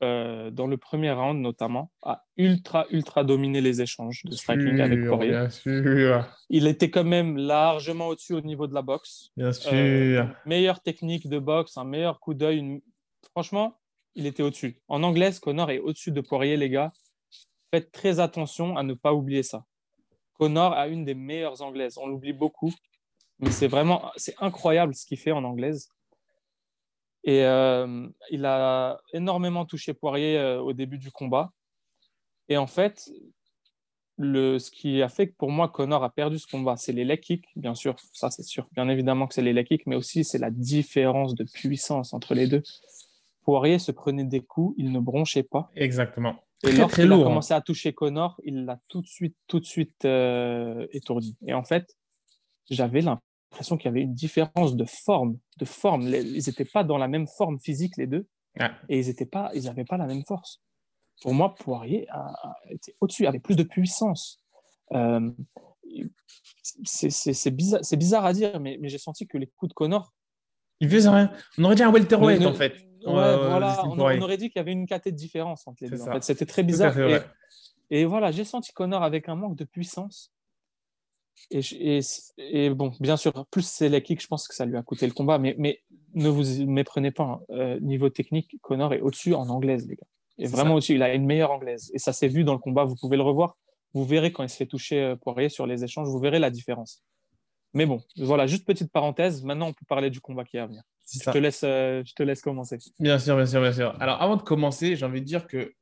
[0.01, 5.05] euh, dans le premier round notamment, a ultra, ultra dominé les échanges de striking avec
[5.05, 5.29] Poirier.
[5.29, 6.27] Bien sûr.
[6.49, 9.29] Il était quand même largement au-dessus au niveau de la boxe.
[9.37, 10.35] Bien euh, sûr.
[10.47, 12.81] meilleure technique de boxe, un meilleur coup d'œil.
[13.29, 13.77] Franchement,
[14.15, 14.81] il était au-dessus.
[14.87, 16.91] En anglais, Connor est au-dessus de Poirier, les gars.
[17.71, 19.65] Faites très attention à ne pas oublier ça.
[20.33, 21.97] Connor a une des meilleures anglaises.
[21.97, 22.73] On l'oublie beaucoup,
[23.39, 25.89] mais c'est vraiment c'est incroyable ce qu'il fait en anglaise.
[27.23, 31.51] Et euh, il a énormément touché Poirier euh, au début du combat.
[32.47, 33.11] Et en fait,
[34.17, 37.03] le, ce qui a fait que pour moi, Connor a perdu ce combat, c'est les
[37.03, 37.95] leg kicks, bien sûr.
[38.13, 38.67] Ça, c'est sûr.
[38.71, 42.33] Bien évidemment que c'est les leg kicks, mais aussi c'est la différence de puissance entre
[42.33, 42.63] les deux.
[43.43, 45.69] Poirier se prenait des coups, il ne bronchait pas.
[45.75, 46.35] Exactement.
[46.63, 47.23] Et lorsqu'il a hein.
[47.23, 51.37] commencé à toucher Connor, il l'a tout de suite, tout de suite euh, étourdi.
[51.45, 51.95] Et en fait,
[52.69, 55.37] j'avais l'impression qu'il y avait une différence de forme.
[55.57, 56.03] De forme.
[56.03, 58.27] Ils n'étaient pas dans la même forme physique, les deux.
[58.89, 60.61] Et ils n'avaient pas, ils pas la même force.
[61.21, 62.33] Pour moi, Poirier a,
[62.69, 64.39] était au-dessus, avait plus de puissance.
[64.93, 65.31] Euh,
[66.83, 70.13] c'est bizarre, bizarre, à dire, mais, mais j'ai senti que les coups de Connor.
[70.79, 71.31] Il faisait rien.
[71.57, 72.86] On aurait dit un welterweight, en fait.
[73.11, 76.01] Voilà, on, aurait dit qu'il y avait une caté de différence entre les deux.
[76.01, 76.23] En fait.
[76.23, 76.95] C'était très bizarre.
[77.89, 80.31] et, voilà, j'ai senti Connor avec un manque de puissance.
[81.51, 81.99] Et,
[82.37, 85.05] et, bon, bien sûr, plus c'est la kick, je pense que ça lui a coûté
[85.05, 85.81] le combat, mais, mais
[86.13, 87.23] ne vous méprenez pas.
[87.23, 87.41] Hein.
[87.51, 90.07] Euh, niveau technique, Connor est au-dessus en anglaise, les gars.
[90.39, 91.91] Et vraiment au-dessus, il a une meilleure anglaise.
[91.93, 93.57] Et ça s'est vu dans le combat, vous pouvez le revoir.
[93.93, 96.49] Vous verrez quand il se fait toucher euh, Poirier sur les échanges, vous verrez la
[96.49, 97.03] différence.
[97.73, 99.43] Mais bon, voilà, juste petite parenthèse.
[99.43, 100.83] Maintenant, on peut parler du combat qui est à venir.
[101.11, 102.77] Je te, laisse, euh, je te laisse commencer.
[102.99, 103.95] Bien sûr, bien sûr, bien sûr.
[104.01, 105.73] Alors, avant de commencer, j'ai envie de dire que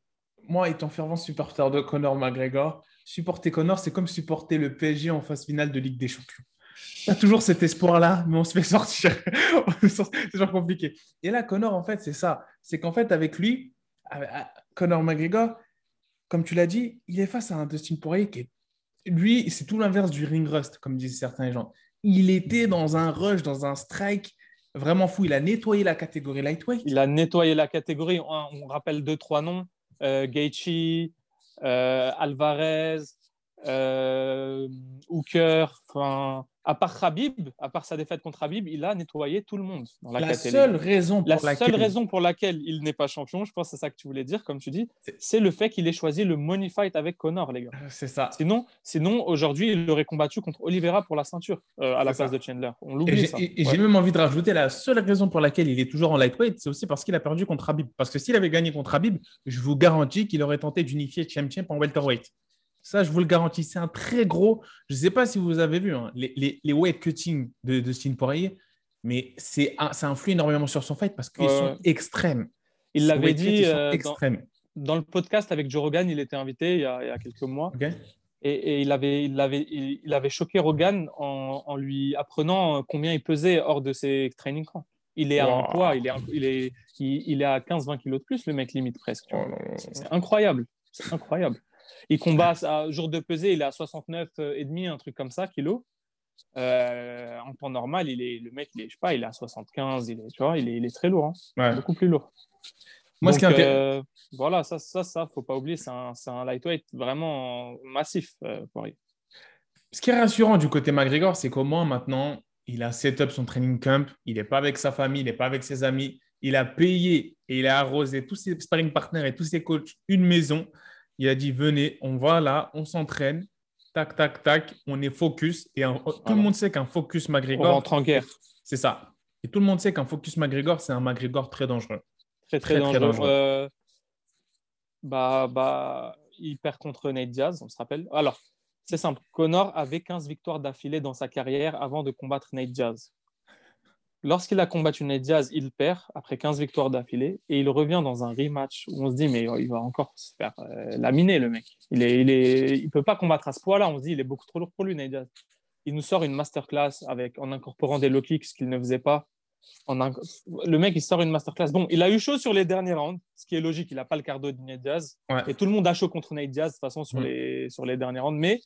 [0.47, 5.21] moi, étant fervent supporter de Conor McGregor, supporter Connor, c'est comme supporter le PSG en
[5.21, 6.43] phase finale de Ligue des Champions.
[7.07, 9.15] Il y a toujours cet espoir-là, mais on se fait sortir.
[9.81, 10.95] c'est toujours compliqué.
[11.23, 12.45] Et là, Connor, en fait, c'est ça.
[12.61, 13.73] C'est qu'en fait, avec lui,
[14.75, 15.57] Connor McGregor,
[16.27, 18.49] comme tu l'as dit, il est face à un Dustin Poirier qui est.
[19.05, 21.71] Lui, c'est tout l'inverse du ring rust, comme disent certains gens.
[22.03, 24.35] Il était dans un rush, dans un strike
[24.73, 25.25] vraiment fou.
[25.25, 26.81] Il a nettoyé la catégorie lightweight.
[26.85, 28.19] Il a nettoyé la catégorie.
[28.19, 29.65] On, rappelle deux, trois noms
[30.01, 31.09] euh, Gaethje,
[31.63, 32.99] euh, Alvarez,
[33.67, 34.67] euh,
[35.09, 39.57] Hooker, enfin, à part Habib, à part sa défaite contre Habib, il a nettoyé tout
[39.57, 41.67] le monde dans la, la seule raison pour la laquelle...
[41.67, 44.07] seule raison pour laquelle il n'est pas champion, je pense que c'est ça que tu
[44.07, 47.17] voulais dire, comme tu dis, c'est le fait qu'il ait choisi le money fight avec
[47.17, 47.71] Connor, les gars.
[47.73, 48.29] Euh, c'est ça.
[48.35, 52.41] Sinon, sinon aujourd'hui, il aurait combattu contre Oliveira pour la ceinture à la place de
[52.41, 52.71] Chandler.
[52.81, 53.37] On l'oublie ça.
[53.39, 56.17] Et, j'ai même envie de rajouter la seule raison pour laquelle il est toujours en
[56.17, 57.87] lightweight, c'est aussi parce qu'il a perdu contre Habib.
[57.97, 61.65] Parce que s'il avait gagné contre Habib, je vous garantis qu'il aurait tenté d'unifier Champion
[61.69, 62.31] en welterweight.
[62.85, 63.63] Ça, je vous le garantis.
[63.63, 64.63] C'est un très gros.
[64.89, 67.91] Je ne sais pas si vous avez vu hein, les, les, weight cutting de, de
[67.91, 68.59] Steve Poirier,
[69.03, 72.47] mais ça influe énormément sur son fight parce qu'ils sont extrêmes.
[72.93, 73.91] Il l'avait dit euh,
[74.75, 77.71] dans, le podcast avec Joe Rogan, il était invité il y a, quelques mois.
[78.43, 83.61] Et, il, avait, il, avait, il, avait choqué Rogan en, lui apprenant combien il pesait
[83.61, 84.85] hors de ses training camps.
[85.15, 88.25] Il est à un poids, il est, il est, il, est à 15-20 kilos de
[88.25, 89.25] plus, le mec limite presque.
[89.33, 89.43] Oh
[89.77, 90.67] c'est incroyable.
[90.91, 91.59] C'est incroyable.
[92.09, 95.31] Il combat à jour de pesée, il est à 69 et demi, un truc comme
[95.31, 95.81] ça, kilos.
[96.57, 99.25] Euh, en temps normal, il est, le mec, il est, je sais pas, il est
[99.25, 101.75] à 75, il est, tu vois, il est, il est très lourd, hein.
[101.75, 102.31] beaucoup plus lourd.
[103.21, 104.01] Moi, ce qui est euh,
[104.33, 108.65] voilà, ça, ça, ça, faut pas oublier, c'est un, un, lightweight vraiment massif euh,
[109.91, 113.31] Ce qui est rassurant du côté McGregor, c'est qu'au moins maintenant, il a set up
[113.31, 116.19] son training camp, il n'est pas avec sa famille, il n'est pas avec ses amis,
[116.41, 119.93] il a payé et il a arrosé tous ses sparring partners et tous ses coachs
[120.07, 120.67] une maison.
[121.17, 123.47] Il a dit venez, on va là, on s'entraîne,
[123.93, 125.69] tac, tac, tac, on est focus.
[125.75, 127.65] Et tout le monde sait qu'un focus McGregor.
[127.65, 128.25] On rentre en guerre.
[128.63, 129.13] C'est ça.
[129.43, 132.01] Et tout le monde sait qu'un focus McGregor, c'est un McGregor très dangereux.
[132.47, 133.27] Très, très, dangereux.
[133.27, 133.69] Euh,
[135.01, 138.07] bah, bah, il perd contre Nate Diaz, on se rappelle.
[138.11, 138.39] Alors,
[138.85, 139.21] c'est simple.
[139.31, 143.11] Connor avait 15 victoires d'affilée dans sa carrière avant de combattre Nate Diaz.
[144.25, 148.23] Lorsqu'il a combattu Ned Diaz, il perd après 15 victoires d'affilée et il revient dans
[148.23, 151.47] un rematch où on se dit mais il va encore se faire euh, laminer le
[151.47, 151.63] mec.
[151.91, 153.87] Il ne il est, il peut pas combattre à ce poids-là.
[153.87, 155.27] On se dit il est beaucoup trop lourd pour lui Ned Diaz.
[155.85, 159.27] Il nous sort une masterclass avec en incorporant des low kicks qu'il ne faisait pas.
[159.87, 161.71] Le mec il sort une masterclass.
[161.71, 163.91] Bon, il a eu chaud sur les derniers rounds, ce qui est logique.
[163.91, 166.33] Il n'a pas le cardio de Ned Diaz et tout le monde a chaud contre
[166.33, 167.23] Ned Diaz de toute façon sur mm.
[167.25, 168.39] les sur les derniers rounds.
[168.39, 168.59] Mais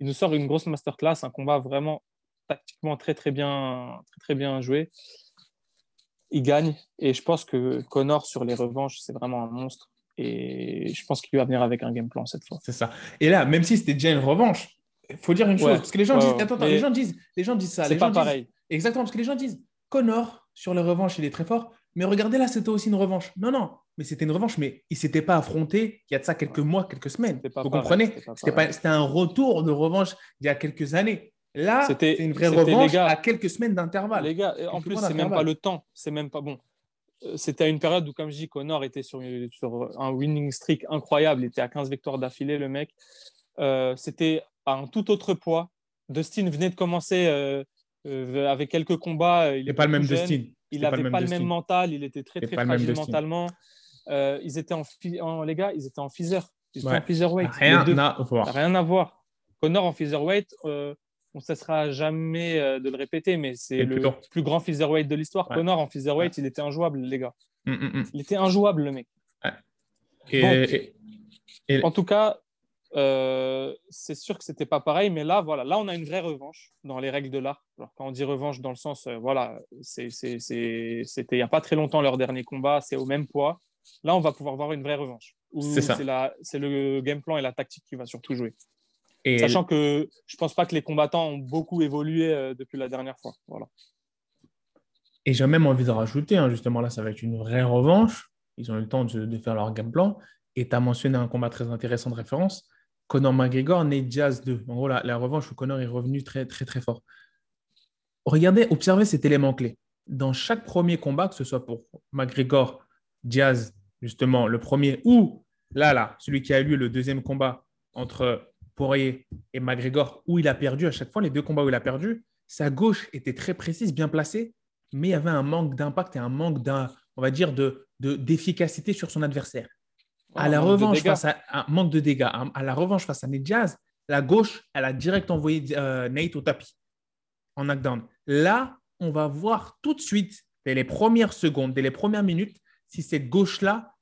[0.00, 2.02] il nous sort une grosse masterclass, un combat vraiment
[2.48, 4.90] tactiquement très très bien, très, très bien joué.
[6.30, 9.90] Il gagne et je pense que Connor sur les revanches, c'est vraiment un monstre.
[10.16, 12.58] Et je pense qu'il va venir avec un game plan cette fois.
[12.62, 12.90] C'est ça.
[13.20, 14.68] Et là, même si c'était déjà une revanche,
[15.10, 15.78] il faut dire une chose.
[15.78, 17.84] parce que les gens, disent, attends, les gens disent, les gens disent ça.
[17.84, 18.48] C'est pas pareil.
[18.70, 21.72] exactement, parce que les gens disent Connor sur les revanches, il est très fort.
[21.94, 23.32] mais regardez là, c'était aussi une revanche.
[23.36, 26.20] Non, non, mais c'était une revanche, mais il ne s'était pas affronté il y a
[26.20, 27.40] de ça quelques mois, quelques semaines.
[27.56, 28.14] Vous comprenez?
[28.36, 31.33] C'était un retour de revanche il y a quelques années.
[31.54, 34.24] Là, c'était une vraie revanche à quelques semaines d'intervalle.
[34.24, 35.84] Les gars, en plus, c'est même pas le temps.
[35.94, 36.58] C'est même pas bon.
[37.24, 40.50] Euh, c'était à une période où, comme je dis, Connor était sur, sur un winning
[40.50, 41.42] streak incroyable.
[41.42, 42.90] Il était à 15 victoires d'affilée, le mec.
[43.58, 45.70] Euh, c'était à un tout autre poids.
[46.08, 47.64] Dustin venait de commencer euh,
[48.50, 49.56] avec quelques combats.
[49.56, 50.42] Il n'est pas le même Dustin.
[50.70, 51.92] Il n'avait pas, le même mental.
[51.92, 53.48] Il était très, très fragile mentalement.
[54.08, 56.46] ils étaient en, les gars, ils étaient en feather.
[56.74, 57.50] Ils étaient en featherweight.
[57.52, 57.84] Rien.
[57.84, 59.24] Rien à voir.
[59.60, 60.54] Connor en featherweight,
[61.34, 65.16] on ne cessera jamais euh, de le répéter, mais c'est le plus grand featherweight de
[65.16, 65.48] l'histoire.
[65.48, 67.34] Connor en featherweight, il était injouable, les gars.
[67.66, 68.04] Mm, mm, mm.
[68.14, 69.08] Il était injouable, le mec.
[71.82, 72.38] En tout cas,
[72.96, 76.20] euh, c'est sûr que c'était pas pareil, mais là, voilà, là, on a une vraie
[76.20, 77.64] revanche dans les règles de l'art.
[77.78, 81.60] Alors, quand on dit revanche dans le sens, euh, voilà, c'était il n'y a pas
[81.60, 83.58] très longtemps leur dernier combat, c'est au même poids.
[84.04, 85.34] Là, on va pouvoir voir une vraie revanche.
[86.42, 88.52] C'est le game plan et la tactique qui va surtout jouer.
[89.38, 92.88] Sachant que je ne pense pas que les combattants ont beaucoup évolué euh, depuis la
[92.88, 93.32] dernière fois.
[93.48, 93.66] Voilà.
[95.24, 98.30] Et j'ai même envie de rajouter, hein, justement, là, ça va être une vraie revanche.
[98.58, 100.18] Ils ont eu le temps de, faire leur game plan.
[100.56, 102.68] Et tu as mentionné un combat très intéressant de référence.
[103.06, 104.64] Conor McGregor, Nate Diaz 2.
[104.68, 107.02] En gros, la, revanche où Conor est revenu très, très, très fort.
[108.26, 109.78] Regardez, observez cet élément clé.
[110.06, 112.84] Dans chaque premier combat, que ce soit pour McGregor,
[113.22, 118.52] Diaz, justement, le premier, ou là, là, celui qui a eu le deuxième combat entre
[118.74, 121.74] Poirier et McGregor, où il a perdu à chaque fois, les deux combats où il
[121.74, 124.54] a perdu, sa gauche était très précise, bien placée,
[124.92, 127.86] mais il y avait un manque d'impact et un manque d'un, on va dire, de,
[128.00, 129.68] d'efficacité sur son adversaire.
[130.34, 133.42] à la revanche, face à un manque de dégâts, à la revanche face à Nate
[133.42, 133.76] Diaz,
[134.08, 136.76] la gauche, elle a direct envoyé euh, Nate au tapis
[137.56, 138.02] en knockdown.
[138.26, 142.58] Là, on va voir tout de suite, dès les premières secondes, dès les premières minutes,
[142.88, 143.94] si cette gauche-là,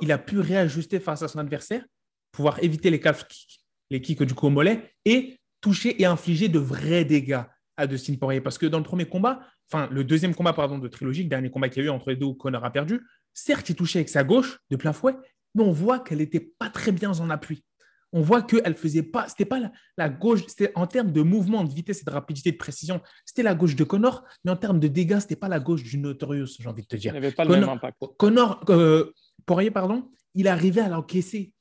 [0.00, 1.84] il a pu réajuster face à son adversaire,
[2.32, 6.48] pouvoir éviter les calf kicks les kicks du coup au mollet, et toucher et infliger
[6.48, 7.42] de vrais dégâts
[7.76, 8.40] à Dustin Poirier.
[8.40, 11.50] Parce que dans le premier combat, enfin le deuxième combat pardon, de trilogie, le dernier
[11.50, 13.00] combat qu'il y a eu entre les deux où Connor a perdu,
[13.32, 15.14] certes il touchait avec sa gauche de plein fouet,
[15.54, 17.64] mais on voit qu'elle n'était pas très bien en appui.
[18.12, 19.60] On voit qu'elle faisait pas, c'était pas
[19.98, 23.42] la, gauche, c'était en termes de mouvement, de vitesse et de rapidité, de précision, c'était
[23.42, 26.46] la gauche de Connor, mais en termes de dégâts, c'était pas la gauche du Notorious,
[26.58, 27.12] j'ai envie de te dire.
[27.14, 27.98] Il n'y avait pas le même impact.
[28.16, 29.12] Connor, euh,
[29.44, 31.52] Poirier, pardon, il arrivait à l'encaisser.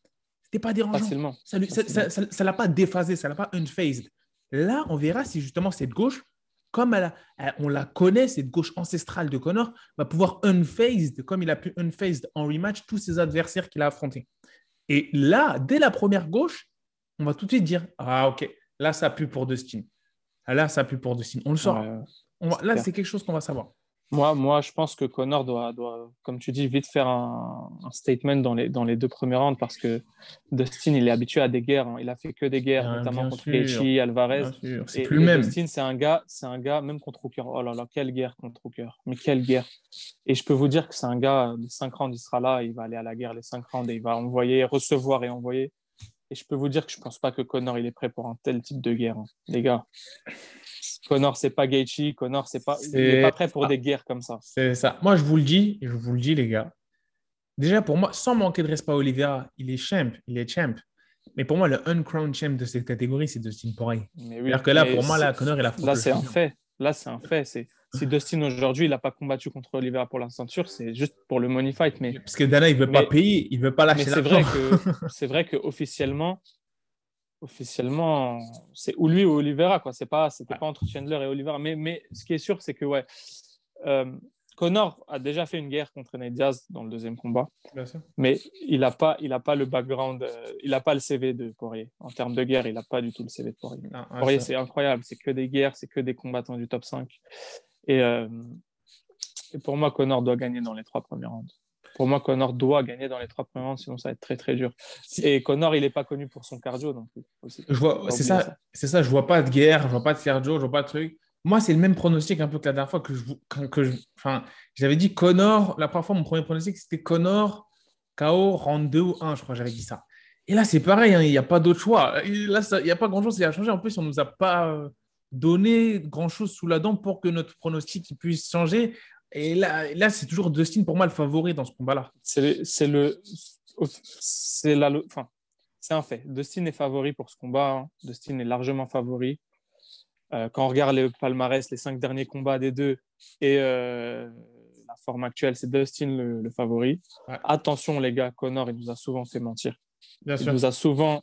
[0.48, 1.00] C'était pas dérangeant.
[1.00, 1.36] Facilement.
[1.44, 4.10] Ça ne l'a pas déphasé, ça l'a pas unfazed.
[4.52, 6.24] Là, on verra si justement cette gauche,
[6.72, 7.14] comme elle
[7.60, 11.74] on la connaît, cette gauche ancestrale de Connor, va pouvoir unfazed, comme il a pu
[11.76, 14.26] unfazed en rematch tous ses adversaires qu'il a affrontés.
[14.88, 16.70] Et là, dès la première gauche,
[17.20, 19.82] on va tout de suite dire Ah, ok, là, ça pue pour Dustin.
[20.48, 21.40] Là, ça pue pour Dustin.
[21.46, 21.84] On le sort.
[22.62, 23.74] là, c'est quelque chose qu'on va savoir.
[24.10, 28.38] Moi, moi, je pense que Connor doit, doit, comme tu dis, vite faire un, statement
[28.38, 30.02] dans les, dans les deux premières rounds parce que
[30.52, 31.88] Dustin, il est habitué à des guerres.
[31.88, 31.98] Hein.
[32.00, 34.46] Il a fait que des guerres, notamment contre Gaethje, Alvarez.
[34.88, 35.42] C'est plus le même.
[35.42, 37.46] Dustin, c'est un gars, c'est un gars, même contre Hooker.
[37.46, 38.98] Oh là là, quelle guerre contre Hooker.
[39.06, 39.66] Mais quelle guerre.
[40.26, 42.64] Et je peux vous dire que c'est un gars, les cinq rounds, il sera là,
[42.64, 45.30] il va aller à la guerre les cinq rounds et il va envoyer, recevoir et
[45.30, 45.74] envoyer.
[46.30, 48.28] Et je peux vous dire que je pense pas que Connor, il est prêt pour
[48.28, 49.26] un tel type de guerre, hein.
[49.48, 49.86] les gars.
[51.08, 52.14] Connor, c'est pas Gaethje.
[52.16, 54.40] Connor, c'est pas, il n'est pas prêt pour des guerres comme ça.
[54.42, 54.98] C'est ça.
[55.02, 56.72] Moi, je vous le dis, je vous le dis, les gars.
[57.58, 60.76] Déjà, pour moi, sans manquer de respect à Oliveira, il est champ, il est champ.
[61.36, 64.10] Mais pour moi, le uncrowned champ de cette catégorie, c'est Dustin Poirier.
[64.16, 66.54] C'est-à-dire que là, pour moi, là, Connor, il a Là, c'est un fait.
[66.80, 67.46] Là, c'est un fait.
[67.46, 71.16] C'est si Dustin aujourd'hui, il n'a pas combattu contre Oliveira pour la ceinture, c'est juste
[71.28, 72.00] pour le money fight.
[72.02, 74.78] Mais parce que Dana, il veut pas payer, il veut pas lâcher c'est vrai que
[75.10, 75.56] c'est vrai que
[77.42, 78.40] officiellement,
[78.74, 79.94] c'est ou lui ou Oliveira, quoi.
[79.94, 81.60] C'est pas, c'était pas entre Chandler et Oliveira.
[81.60, 83.06] Mais, mais ce qui est sûr, c'est que ouais,
[83.86, 84.12] euh,
[84.56, 87.48] Connor a déjà fait une guerre contre Nate Diaz dans le deuxième combat,
[88.18, 91.34] mais il n'a pas, il a pas le background, euh, il n'a pas le CV
[91.34, 91.92] de Poirier.
[92.00, 93.88] En termes de guerre, il n'a pas du tout le CV de Poirier.
[94.18, 97.08] Poirier, c'est incroyable, c'est que des guerres, c'est que des combattants du top 5.
[97.88, 98.28] Et, euh,
[99.54, 101.54] et pour moi, Connor doit gagner dans les trois premiers rounds
[101.98, 104.38] pour moi, Connor doit gagner dans les trois premiers rounds, sinon ça va être très
[104.38, 104.70] très dur.
[105.24, 107.24] Et Connor, il n'est pas connu pour son cardio plus.
[107.68, 109.02] Je vois, c'est ça, c'est ça.
[109.02, 111.18] Je vois pas de guerre, je vois pas de cardio, je vois pas de truc.
[111.44, 113.24] Moi, c'est le même pronostic un peu que la dernière fois que je,
[113.72, 114.44] que enfin,
[114.76, 115.76] j'avais dit Connor.
[115.80, 117.68] La première fois, mon premier pronostic c'était Connor
[118.16, 120.04] KO round 2 ou 1, je crois, j'avais dit ça.
[120.46, 122.22] Et là, c'est pareil, hein, il n'y a pas d'autre choix.
[122.24, 123.72] Là, il n'y a pas grand-chose qui a changé.
[123.72, 124.90] En plus, on ne nous a pas euh,
[125.32, 128.94] donné grand-chose sous la dent pour que notre pronostic puisse changer.
[129.32, 132.12] Et là, là c'est toujours Dustin pour moi le favori dans ce combat-là.
[132.24, 133.22] C'est le,
[133.94, 135.28] c'est la, enfin,
[135.80, 136.24] c'est un fait.
[136.26, 137.72] Dustin est favori pour ce combat.
[137.72, 137.90] Hein.
[138.04, 139.40] Dustin est largement favori.
[140.34, 142.98] Euh, quand on regarde les palmarès, les cinq derniers combats des deux
[143.40, 144.30] et euh,
[144.88, 147.00] la forme actuelle, c'est Dustin le, favori.
[147.44, 149.76] Attention, les gars, Connor, il nous a souvent fait mentir.
[150.26, 151.22] il nous a souvent.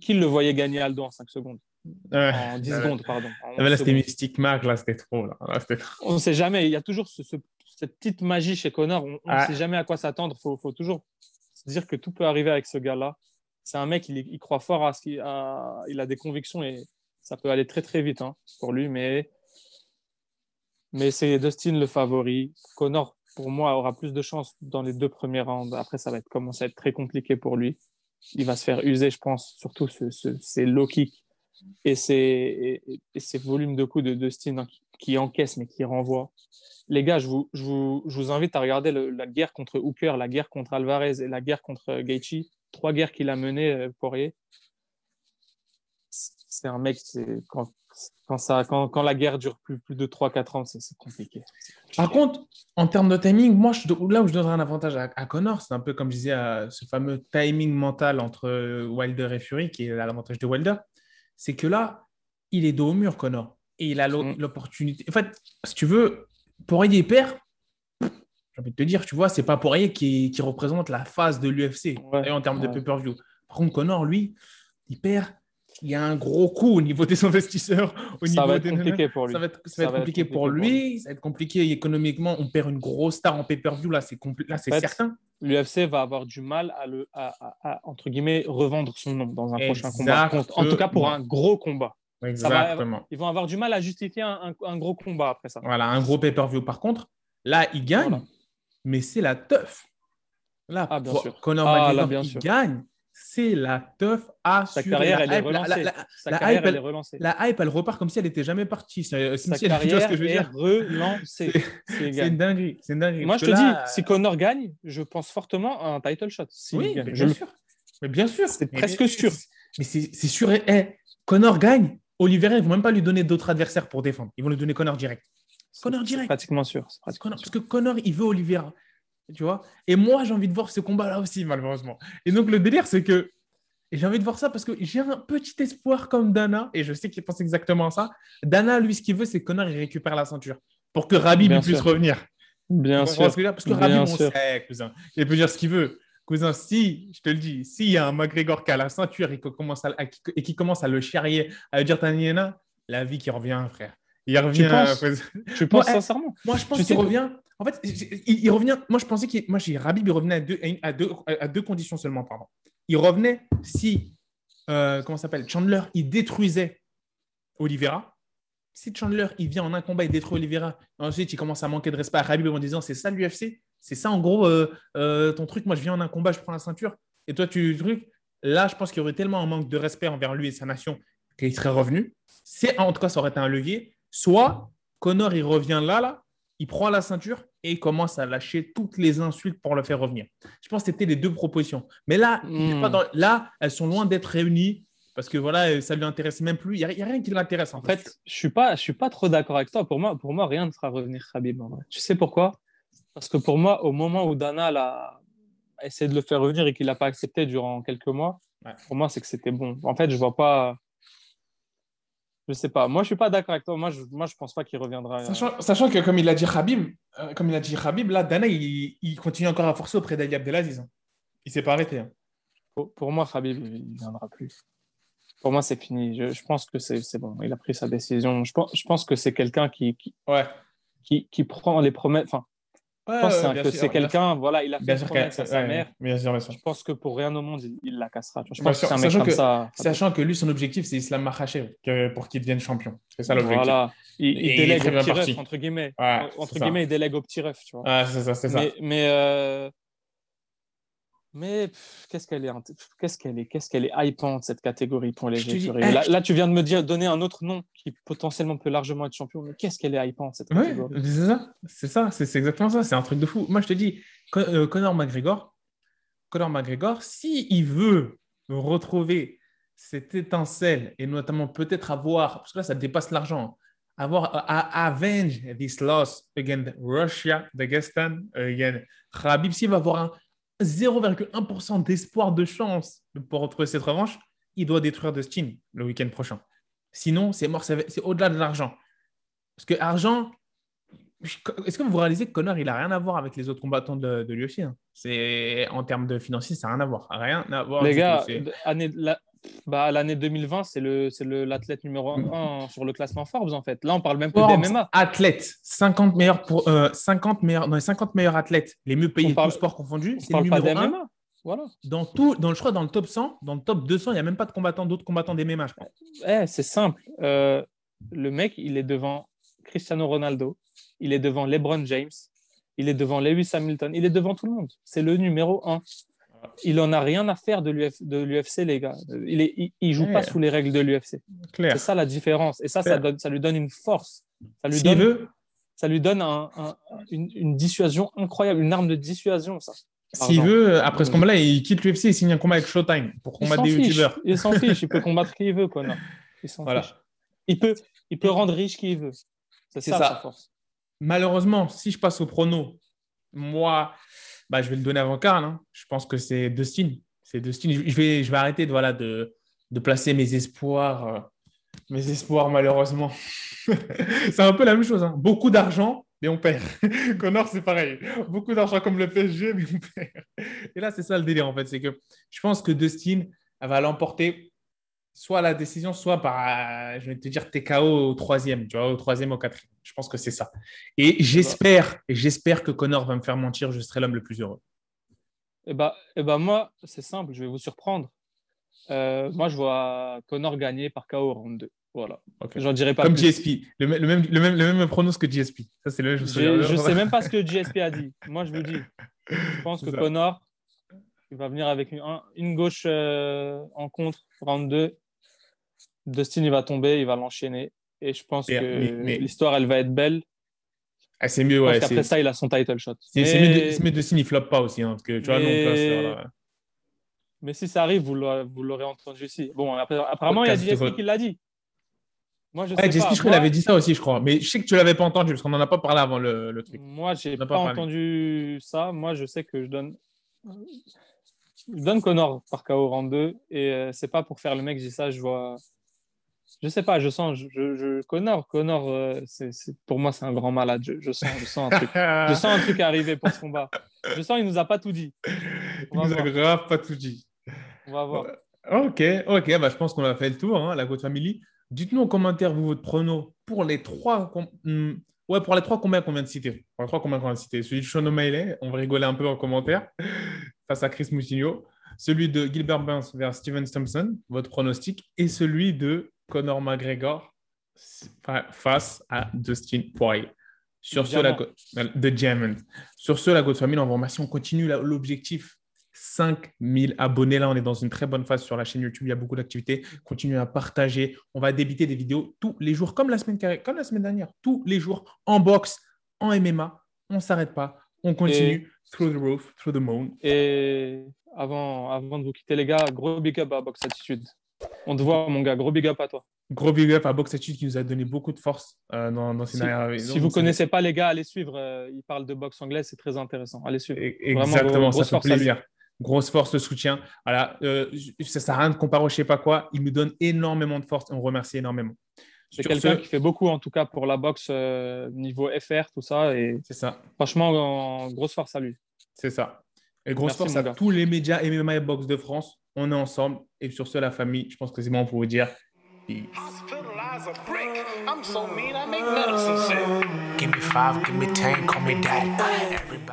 [0.00, 1.58] Qui, le voyait gagner Aldo en 5 secondes?
[2.12, 3.28] En 10 secondes, pardon.
[3.58, 5.26] là, c'était Mystic Mac, là, c'était trop.
[5.26, 5.36] Là.
[6.02, 6.66] on ne sait jamais.
[6.66, 9.04] Il y a toujours cette petite magie chez Connor.
[9.04, 10.36] On ne sait jamais à quoi s'attendre.
[10.38, 11.04] Il faut, faut, toujours
[11.54, 13.16] se dire que tout peut arriver avec ce gars-là.
[13.64, 15.82] C'est un mec, il, il, croit fort à ce qu'il a.
[15.88, 16.82] Il a des convictions et
[17.20, 18.88] ça peut aller très, très vite hein, pour lui.
[18.88, 19.30] Mais
[20.92, 22.52] mais c'est Dustin le favori.
[22.76, 25.74] Connor, pour moi, aura plus de chances dans les deux premiers rounds.
[25.74, 27.78] Après, ça va être, commencer à être très compliqué pour lui.
[28.34, 31.24] Il va se faire user, je pense, surtout ses low kicks
[31.84, 34.66] et ses, et, volumes de coups de Dustin hein,
[34.98, 36.30] qui, encaisse mais qui renvoie.
[36.88, 40.16] Les gars, je vous, je vous, je vous invite à regarder la guerre contre Hooker,
[40.16, 42.46] la guerre contre Alvarez et la guerre contre Gaethje.
[42.70, 44.34] Trois guerres qu'il a menées, euh, Poirier.
[46.10, 46.98] C'est un mec,
[47.48, 47.72] quand,
[48.26, 51.42] quand, ça, quand, quand, la guerre dure plus, plus de 3-4 ans, c'est compliqué.
[51.96, 52.40] Par contre,
[52.76, 55.72] en termes de timing, moi, je, là où je donnerais un avantage à, Connor, c'est
[55.74, 59.86] un peu comme je disais, à ce fameux timing mental entre Wilder et Fury, qui
[59.86, 60.74] est l'avantage de Wilder,
[61.36, 62.06] c'est que là,
[62.50, 63.56] il est dos au mur, Connor.
[63.78, 64.36] Et il a mm.
[64.38, 65.04] l'opportunité.
[65.08, 66.26] En fait, si tu veux,
[66.66, 67.36] Poirier perd,
[68.00, 71.40] j'ai envie de te dire, tu vois, c'est pas Poirier qui, qui représente la phase
[71.40, 73.14] de l'UFC en termes de pay-per-view.
[73.48, 74.34] Par contre, Connor, lui,
[74.88, 75.26] il perd
[75.80, 77.94] il y a un gros coup au niveau des investisseurs.
[78.20, 79.32] Au ça, va être compliqué pour lui.
[79.32, 81.00] Ça va être, compliqué, pour lui.
[81.00, 82.36] Ça va être compliqué économiquement.
[82.38, 83.90] On perd une grosse star en pay-per-view.
[83.90, 85.16] Là, c'est là, c'est certain.
[85.40, 89.58] L'UFC va avoir du mal à, le, à, entre guillemets, revendre son nom dans un
[89.58, 90.30] prochain combat.
[90.54, 91.96] En tout cas, pour un gros combat.
[92.24, 93.04] Exactement.
[93.10, 95.60] ils vont avoir du mal à justifier un, un, gros combat après ça.
[95.64, 96.62] Voilà, un gros pay-per-view.
[96.62, 97.08] Par contre,
[97.44, 98.20] là, il gagne,
[98.84, 99.84] mais c'est la teuf.
[100.68, 101.40] Là, ah, bien sûr.
[101.40, 105.84] Conor ah, McGregor, il gagne c'est la teuf à Sa carrière, elle est relancée.
[106.24, 107.18] La, carrière, elle, est relancée.
[107.20, 109.04] La hype, elle repart comme si elle n'était jamais partie.
[109.04, 109.18] Sa
[109.58, 111.52] carrière que je veux est relancée.
[111.88, 112.78] C'est une dinguerie.
[112.82, 113.26] C'est dinguerie.
[113.26, 116.46] Moi, je te dis, si Connor gagne, je pense fortement à un title shot.
[116.72, 117.46] oui, bien sûr.
[118.00, 118.48] Mais bien sûr.
[118.48, 119.32] C'est presque sûr.
[119.78, 120.50] Mais c'est sûr.
[120.52, 121.98] Eh, Connor gagne.
[122.18, 124.30] Oliveira, ils ne vont même pas lui donner d'autres adversaires pour défendre.
[124.36, 125.24] Ils vont lui donner Connor direct.
[125.82, 126.28] Connor direct.
[126.28, 126.86] Pratiquement sûr.
[127.00, 128.72] Pratiquement Parce que Connor, il veut Oliveira
[129.34, 129.62] tu vois?
[129.86, 131.98] Et moi, j'ai envie de voir ce combat-là aussi, malheureusement.
[132.26, 133.30] Et donc, le délire, c'est que
[133.92, 136.94] j'ai envie de voir ça parce que j'ai un petit espoir comme Dana, et je
[136.94, 138.10] sais qu'il pense exactement à ça.
[138.42, 140.56] Dana, lui, ce qu'il veut, c'est que Connor il récupère la ceinture
[140.92, 142.24] pour que Rabib puisse revenir.
[142.70, 143.22] Bien sûr.
[143.22, 144.92] Parce que Rabib, on sait, cousin.
[145.16, 146.00] Il peut dire ce qu'il veut.
[146.24, 149.30] Cousin, si, je te le dis, s'il y a un McGregor qui a la ceinture
[149.32, 149.94] et qui commence à,
[150.34, 153.92] et qui commence à le charrier, à lui dire Taniena, la vie qui revient, frère.
[154.26, 154.68] Il revient.
[155.56, 156.34] Tu penses, eh, sincèrement?
[156.44, 157.30] Moi, je pense qu'il revient.
[157.58, 157.80] En fait,
[158.26, 158.78] il, revient.
[158.88, 159.44] Moi, je pensais qu'il.
[159.48, 162.46] Moi, j'ai Rabib, il revenait à deux, à, deux, à deux conditions seulement, pardon.
[162.88, 164.14] Il revenait si.
[164.70, 165.48] Euh, comment s'appelle?
[165.48, 166.80] Chandler, il détruisait
[167.58, 168.16] Oliveira.
[168.74, 170.78] Si Chandler, il vient en un combat, il détruit Oliveira.
[170.98, 173.94] Ensuite, il commence à manquer de respect à Rabib en disant c'est ça l'UFC C'est
[173.94, 175.66] ça, en gros, euh, euh, ton truc?
[175.66, 176.94] Moi, je viens en un combat, je prends la ceinture.
[177.26, 178.08] Et toi, tu truc?
[178.42, 180.66] Là, je pense qu'il y aurait tellement un manque de respect envers lui et sa
[180.66, 180.98] nation
[181.38, 182.14] qu'il serait revenu.
[182.44, 183.94] C'est, en tout cas, ça aurait été un levier.
[184.12, 184.70] Soit
[185.00, 186.22] Connor, il revient là, là,
[186.60, 189.98] il prend la ceinture et il commence à lâcher toutes les insultes pour le faire
[189.98, 190.26] revenir.
[190.62, 191.88] Je pense que c'était les deux propositions.
[192.06, 192.86] Mais là, hmm.
[193.14, 196.78] là elles sont loin d'être réunies parce que voilà, ça lui intéresse même plus.
[196.78, 197.74] Il n'y a, rien qui l'intéresse.
[197.74, 199.86] En, fait, je suis pas, je suis pas trop d'accord avec toi.
[199.86, 201.60] Pour moi, pour moi, rien ne fera revenir Khabib.
[201.90, 202.52] Tu sais pourquoi?
[203.14, 205.20] Parce que pour moi, au moment où Dana a
[205.82, 208.40] essayé de le faire revenir et qu'il n'a pas accepté durant quelques mois,
[208.86, 209.76] pour moi, c'est que c'était bon.
[209.82, 210.76] En fait, je vois pas.
[212.48, 212.88] Je sais pas.
[212.88, 213.76] Moi, je suis pas d'accord avec toi.
[213.76, 215.20] Moi, je, moi, je pense pas qu'il reviendra.
[215.20, 215.34] Euh.
[215.60, 216.88] Sachant, que, comme il a dit Khabib,
[217.20, 220.16] euh, comme il a dit Khabib, là, Dana, il, il continue encore à forcer auprès
[220.16, 220.80] d'Ali Abdelaziz.
[220.80, 220.88] Hein.
[221.44, 222.00] Il s'est pas arrêté.
[222.00, 222.10] Hein.
[222.74, 224.62] Pour, moi, Khabib, il viendra plus.
[225.40, 226.16] Pour moi, c'est fini.
[226.16, 227.36] Je, je, pense que c'est bon.
[227.42, 228.42] Il a pris sa décision.
[228.44, 230.44] Je pense, je pense que c'est quelqu'un qui, qui, ouais.
[231.04, 232.24] qui, qui, prend les promesses.
[232.24, 232.44] Enfin,
[233.08, 235.86] je pense que c'est quelqu'un, voilà, il a fait une à sa mère.
[236.00, 238.44] Je pense que pour rien au monde, il, la cassera.
[238.52, 239.70] Je pense que c'est un mec comme ça.
[239.74, 241.70] Sachant que lui, son objectif, c'est Islam Makhachev
[242.14, 242.98] pour qu'il devienne champion.
[243.16, 243.64] C'est ça l'objectif.
[243.64, 243.92] Voilà.
[244.18, 245.92] Il, délègue au petit ref, entre guillemets.
[245.98, 248.04] entre guillemets, il délègue au petit ref, tu vois.
[248.06, 248.60] c'est ça, c'est ça.
[248.80, 249.70] Mais, euh,
[251.34, 251.70] mais
[252.08, 252.52] qu'est-ce qu'elle est,
[252.98, 255.72] qu'est-ce qu'elle est, qu'est-ce qu'elle est hypante cette catégorie pour les jeux.
[255.72, 259.14] là, tu viens de me dire donner un autre nom qui potentiellement peut largement être
[259.14, 259.42] champion.
[259.42, 261.00] Mais qu'est-ce qu'elle est hypante cette catégorie?
[261.02, 262.82] C'est ça, c'est ça, c'est exactement ça.
[262.82, 263.46] C'est un truc de fou.
[263.48, 264.02] Moi, je te dis,
[264.36, 265.54] euh, Conor McGregor,
[266.28, 268.18] Conor McGregor, si il veut
[268.48, 269.38] retrouver
[269.74, 273.58] cette étincelle et notamment peut-être avoir, parce que là, ça dépasse l'argent,
[273.96, 280.10] avoir à avenge this loss against Russia, Dagestan, against Khabib, s'il va avoir un
[280.62, 284.18] 0,1% d'espoir de chance pour retrouver cette revanche,
[284.56, 286.40] il doit détruire Dustin le week-end prochain.
[286.92, 288.74] Sinon, c'est mort, c'est au-delà de l'argent.
[289.56, 290.30] Parce que argent,
[291.22, 293.96] est-ce que vous réalisez que Connor, il n'a rien à voir avec les autres combattants
[293.96, 294.76] de, de l'UFC hein?
[294.92, 297.06] C'est En termes de financier, ça n'a rien à voir.
[297.10, 297.82] Rien à voir.
[297.82, 298.24] Les gars,
[298.64, 299.18] année, la,
[299.66, 303.82] bah, l'année 2020, c'est l'athlète numéro 1 sur le classement Forbes, en fait.
[303.84, 304.88] Là, on parle même pas de MMA.
[304.92, 309.34] Athlète, 50 meilleurs, pour, 50 euh, meilleurs, dans les 50 meilleurs athlètes, les mieux payés,
[309.34, 311.08] tous sports confondus, c'est le numéro 1.
[311.44, 311.64] Voilà.
[311.84, 314.20] Dans tout, dans, je crois dans le top 100, dans le top 200, il n'y
[314.20, 315.66] a même pas de combattants, d'autres combattants des MMA.
[316.26, 317.02] Eh, c'est simple.
[317.20, 317.64] Euh,
[318.12, 319.26] le mec, il est devant
[319.64, 320.56] Cristiano Ronaldo,
[321.00, 322.10] il est devant LeBron James,
[322.76, 324.70] il est devant Lewis Hamilton, il est devant tout le monde.
[324.84, 325.80] C'est le numéro 1.
[326.64, 328.94] Il n'en a rien à faire de l'UFC, les gars.
[329.08, 331.20] Il ne joue pas sous les règles de l'UFC.
[331.56, 332.60] C'est ça la différence.
[332.60, 334.24] Et ça, ça, donne, ça, lui donne une force.
[334.62, 335.28] Ça lui donne, veut...
[335.76, 336.22] ça lui donne
[337.10, 339.72] une, dissuasion incroyable, une arme de dissuasion, ça.
[340.14, 343.38] S'il veut, après ce combat-là, il quitte l'UFC et signe un combat avec Showtime pour
[343.38, 344.18] combattre des youtubeurs.
[344.24, 345.84] Il s'en fiche, il peut combattre qui il veut, quoi.
[346.42, 346.94] Il s'en fiche.
[347.48, 347.74] Il peut,
[348.10, 349.12] il peut rendre riche qui il veut.
[349.70, 350.50] C'est ça, sa force.
[351.00, 352.78] Malheureusement, si je passe au prono,
[353.32, 353.94] moi,
[354.52, 355.42] bah, je vais le donner avant Karl.
[355.42, 355.60] Hein.
[355.72, 356.90] Je pense que c'est Dustin.
[357.22, 357.42] C'est.
[357.42, 359.34] Je vais, arrêter de, voilà, de,
[359.82, 361.30] placer mes espoirs,
[361.90, 363.10] euh, malheureusement.
[364.30, 365.02] c'est un peu la même chose.
[365.02, 365.14] Hein.
[365.16, 366.62] Beaucoup d'argent, mais on perd.
[367.18, 367.98] Connor, c'est pareil.
[368.28, 370.26] Beaucoup d'argent comme le PSG, mais on perd.
[370.76, 371.66] Et là, c'est ça le délire, en fait.
[371.66, 371.98] C'est que
[372.30, 373.22] je pense que Dustin
[373.58, 374.51] va l'emporter
[375.14, 378.96] soit la décision, soit par, je vais te dire, TKO au troisième, tu vois, au
[378.96, 379.70] troisième, au quatrième.
[379.82, 380.50] Je pense que c'est ça.
[380.96, 384.40] Et j'espère, et j'espère que Connor va me faire mentir, je serai l'homme le plus
[384.40, 384.60] heureux.
[385.66, 388.10] Eh bah, eh bah moi, c'est simple, je vais vous surprendre.
[388.90, 391.70] Euh, moi, je vois Connor gagner par KO round 2.
[391.94, 392.20] Voilà.
[392.56, 395.62] J'en dirais pas Comme GSP, le, même, le, même, le même pronos que GSP.
[395.84, 398.12] Ça, c'est le, je ne sais même pas ce que GSP a dit.
[398.26, 398.78] Moi, je vous dis.
[399.30, 400.42] Je pense que Connor,
[401.30, 402.02] il va venir avec une,
[402.34, 404.96] une gauche euh, en contre, round 2.
[406.06, 407.72] Dustin, il va tomber, il va l'enchaîner.
[408.00, 410.22] Et je pense que l'histoire, elle va être belle.
[411.20, 411.82] Ah, c'est mieux, ouais.
[411.82, 412.94] Après ça, il a son title shot.
[413.00, 413.78] C'est mais...
[413.80, 414.82] mieux, Dustin, il floppe pas aussi.
[414.82, 416.16] Hein, parce que, tu vois, mais...
[417.42, 419.52] mais si ça arrive, vous l'aurez entendu ici.
[419.54, 421.38] Bon, apparemment, il y a JSP qui l'a dit.
[422.54, 422.92] Moi, je sais ouais, pas.
[422.92, 424.20] je crois qu'il avait dit ça aussi, je crois.
[424.20, 426.18] Mais je sais que tu l'avais pas entendu parce qu'on n'en a pas parlé avant
[426.18, 426.80] le, le truc.
[426.82, 428.92] Moi, j'ai pas, pas entendu ça.
[428.92, 429.96] Moi, je sais que je donne.
[431.68, 434.78] Je donne Connor par KO rang 2 et euh, c'est pas pour faire le mec,
[434.78, 435.56] je dis ça, je vois.
[436.62, 439.50] Je sais pas, je sens, je, je Connor, Connor, euh, c'est,
[439.86, 440.82] pour moi, c'est un grand malade.
[440.84, 443.70] Je, sens, je sens un truc, je sens un truc arriver pour ce combat.
[444.16, 445.14] Je sens, il nous a pas tout dit.
[445.26, 447.26] il nous a grave pas tout dit.
[447.86, 448.26] On va voir.
[448.70, 451.40] Ok, ok, bah, je pense qu'on a fait le tour, hein, la Goat Family.
[451.70, 454.32] Dites-nous en commentaire, vous, votre prono pour les trois.
[454.62, 454.92] Hmm,
[455.28, 456.64] ouais, pour les trois combien qu'on vient de citer.
[456.76, 457.62] Pour les trois combien qu'on vient de citer.
[457.62, 459.88] Celui de Sean O'Malley, on va rigoler un peu en commentaire,
[460.68, 461.64] face à Chris Moutinho.
[461.98, 465.10] Celui de Gilbert Burns vers Steven Thompson, votre pronostic.
[465.18, 467.30] Et celui de Conor McGregor
[468.52, 470.28] face à Dustin Poirier.
[470.80, 471.36] Sur ce, la,
[471.84, 472.56] de Diamond.
[472.96, 474.20] Sur ce, la God Family, on vous remercie.
[474.20, 475.58] On continue l'objectif
[475.92, 477.38] 5000 abonnés.
[477.38, 479.06] Là, on est dans une très bonne phase sur la chaîne YouTube.
[479.06, 479.84] Il y a beaucoup d'activités.
[480.04, 481.16] Continuez à partager.
[481.34, 484.28] On va débiter des vidéos tous les jours, comme la semaine, comme la semaine dernière.
[484.40, 485.78] Tous les jours, en boxe,
[486.18, 486.82] en MMA.
[487.10, 487.78] On ne s'arrête pas.
[488.02, 488.72] On continue.
[488.90, 490.16] Through the roof, through the moon.
[490.22, 491.04] Et
[491.36, 494.24] avant, avant de vous quitter, les gars, gros big up à Box Attitude.
[494.86, 495.56] On te voit, mon gars.
[495.56, 496.24] Gros big up à toi.
[496.50, 499.34] Gros big up à Box Attitude qui nous a donné beaucoup de force euh, dans,
[499.34, 501.56] dans, ces si, dernières Si vous ne connaissez pas, les gars, allez suivre.
[501.56, 503.62] Euh, il parle de boxe anglaise, c'est très intéressant.
[503.64, 504.00] Allez suivre.
[504.00, 505.62] Exactement, ça fait plaisir
[506.02, 507.00] grosse force de soutien.
[507.24, 509.70] Voilà, euh, ça sert à rien de comparer je sais pas quoi.
[509.72, 511.06] Il nous donne énormément de force.
[511.10, 511.94] On remercie énormément.
[512.50, 516.02] C'est quelqu'un qui fait beaucoup, en tout cas, pour la boxe euh, niveau FR, tout
[516.02, 516.36] ça.
[516.36, 517.00] Et c'est ça.
[517.14, 518.76] Franchement, grosse force à lui.
[519.14, 519.62] C'est ça.
[520.04, 522.61] Et grosse force à tous les médias MMA et boxe de France.
[522.74, 523.38] On est ensemble.
[523.60, 525.48] Et sur ce, la famille, je pense que c'est bon pour vous dire
[526.06, 526.26] peace.
[530.38, 532.30] Give me five, give me ten, call me daddy.
[532.72, 533.12] Everybody.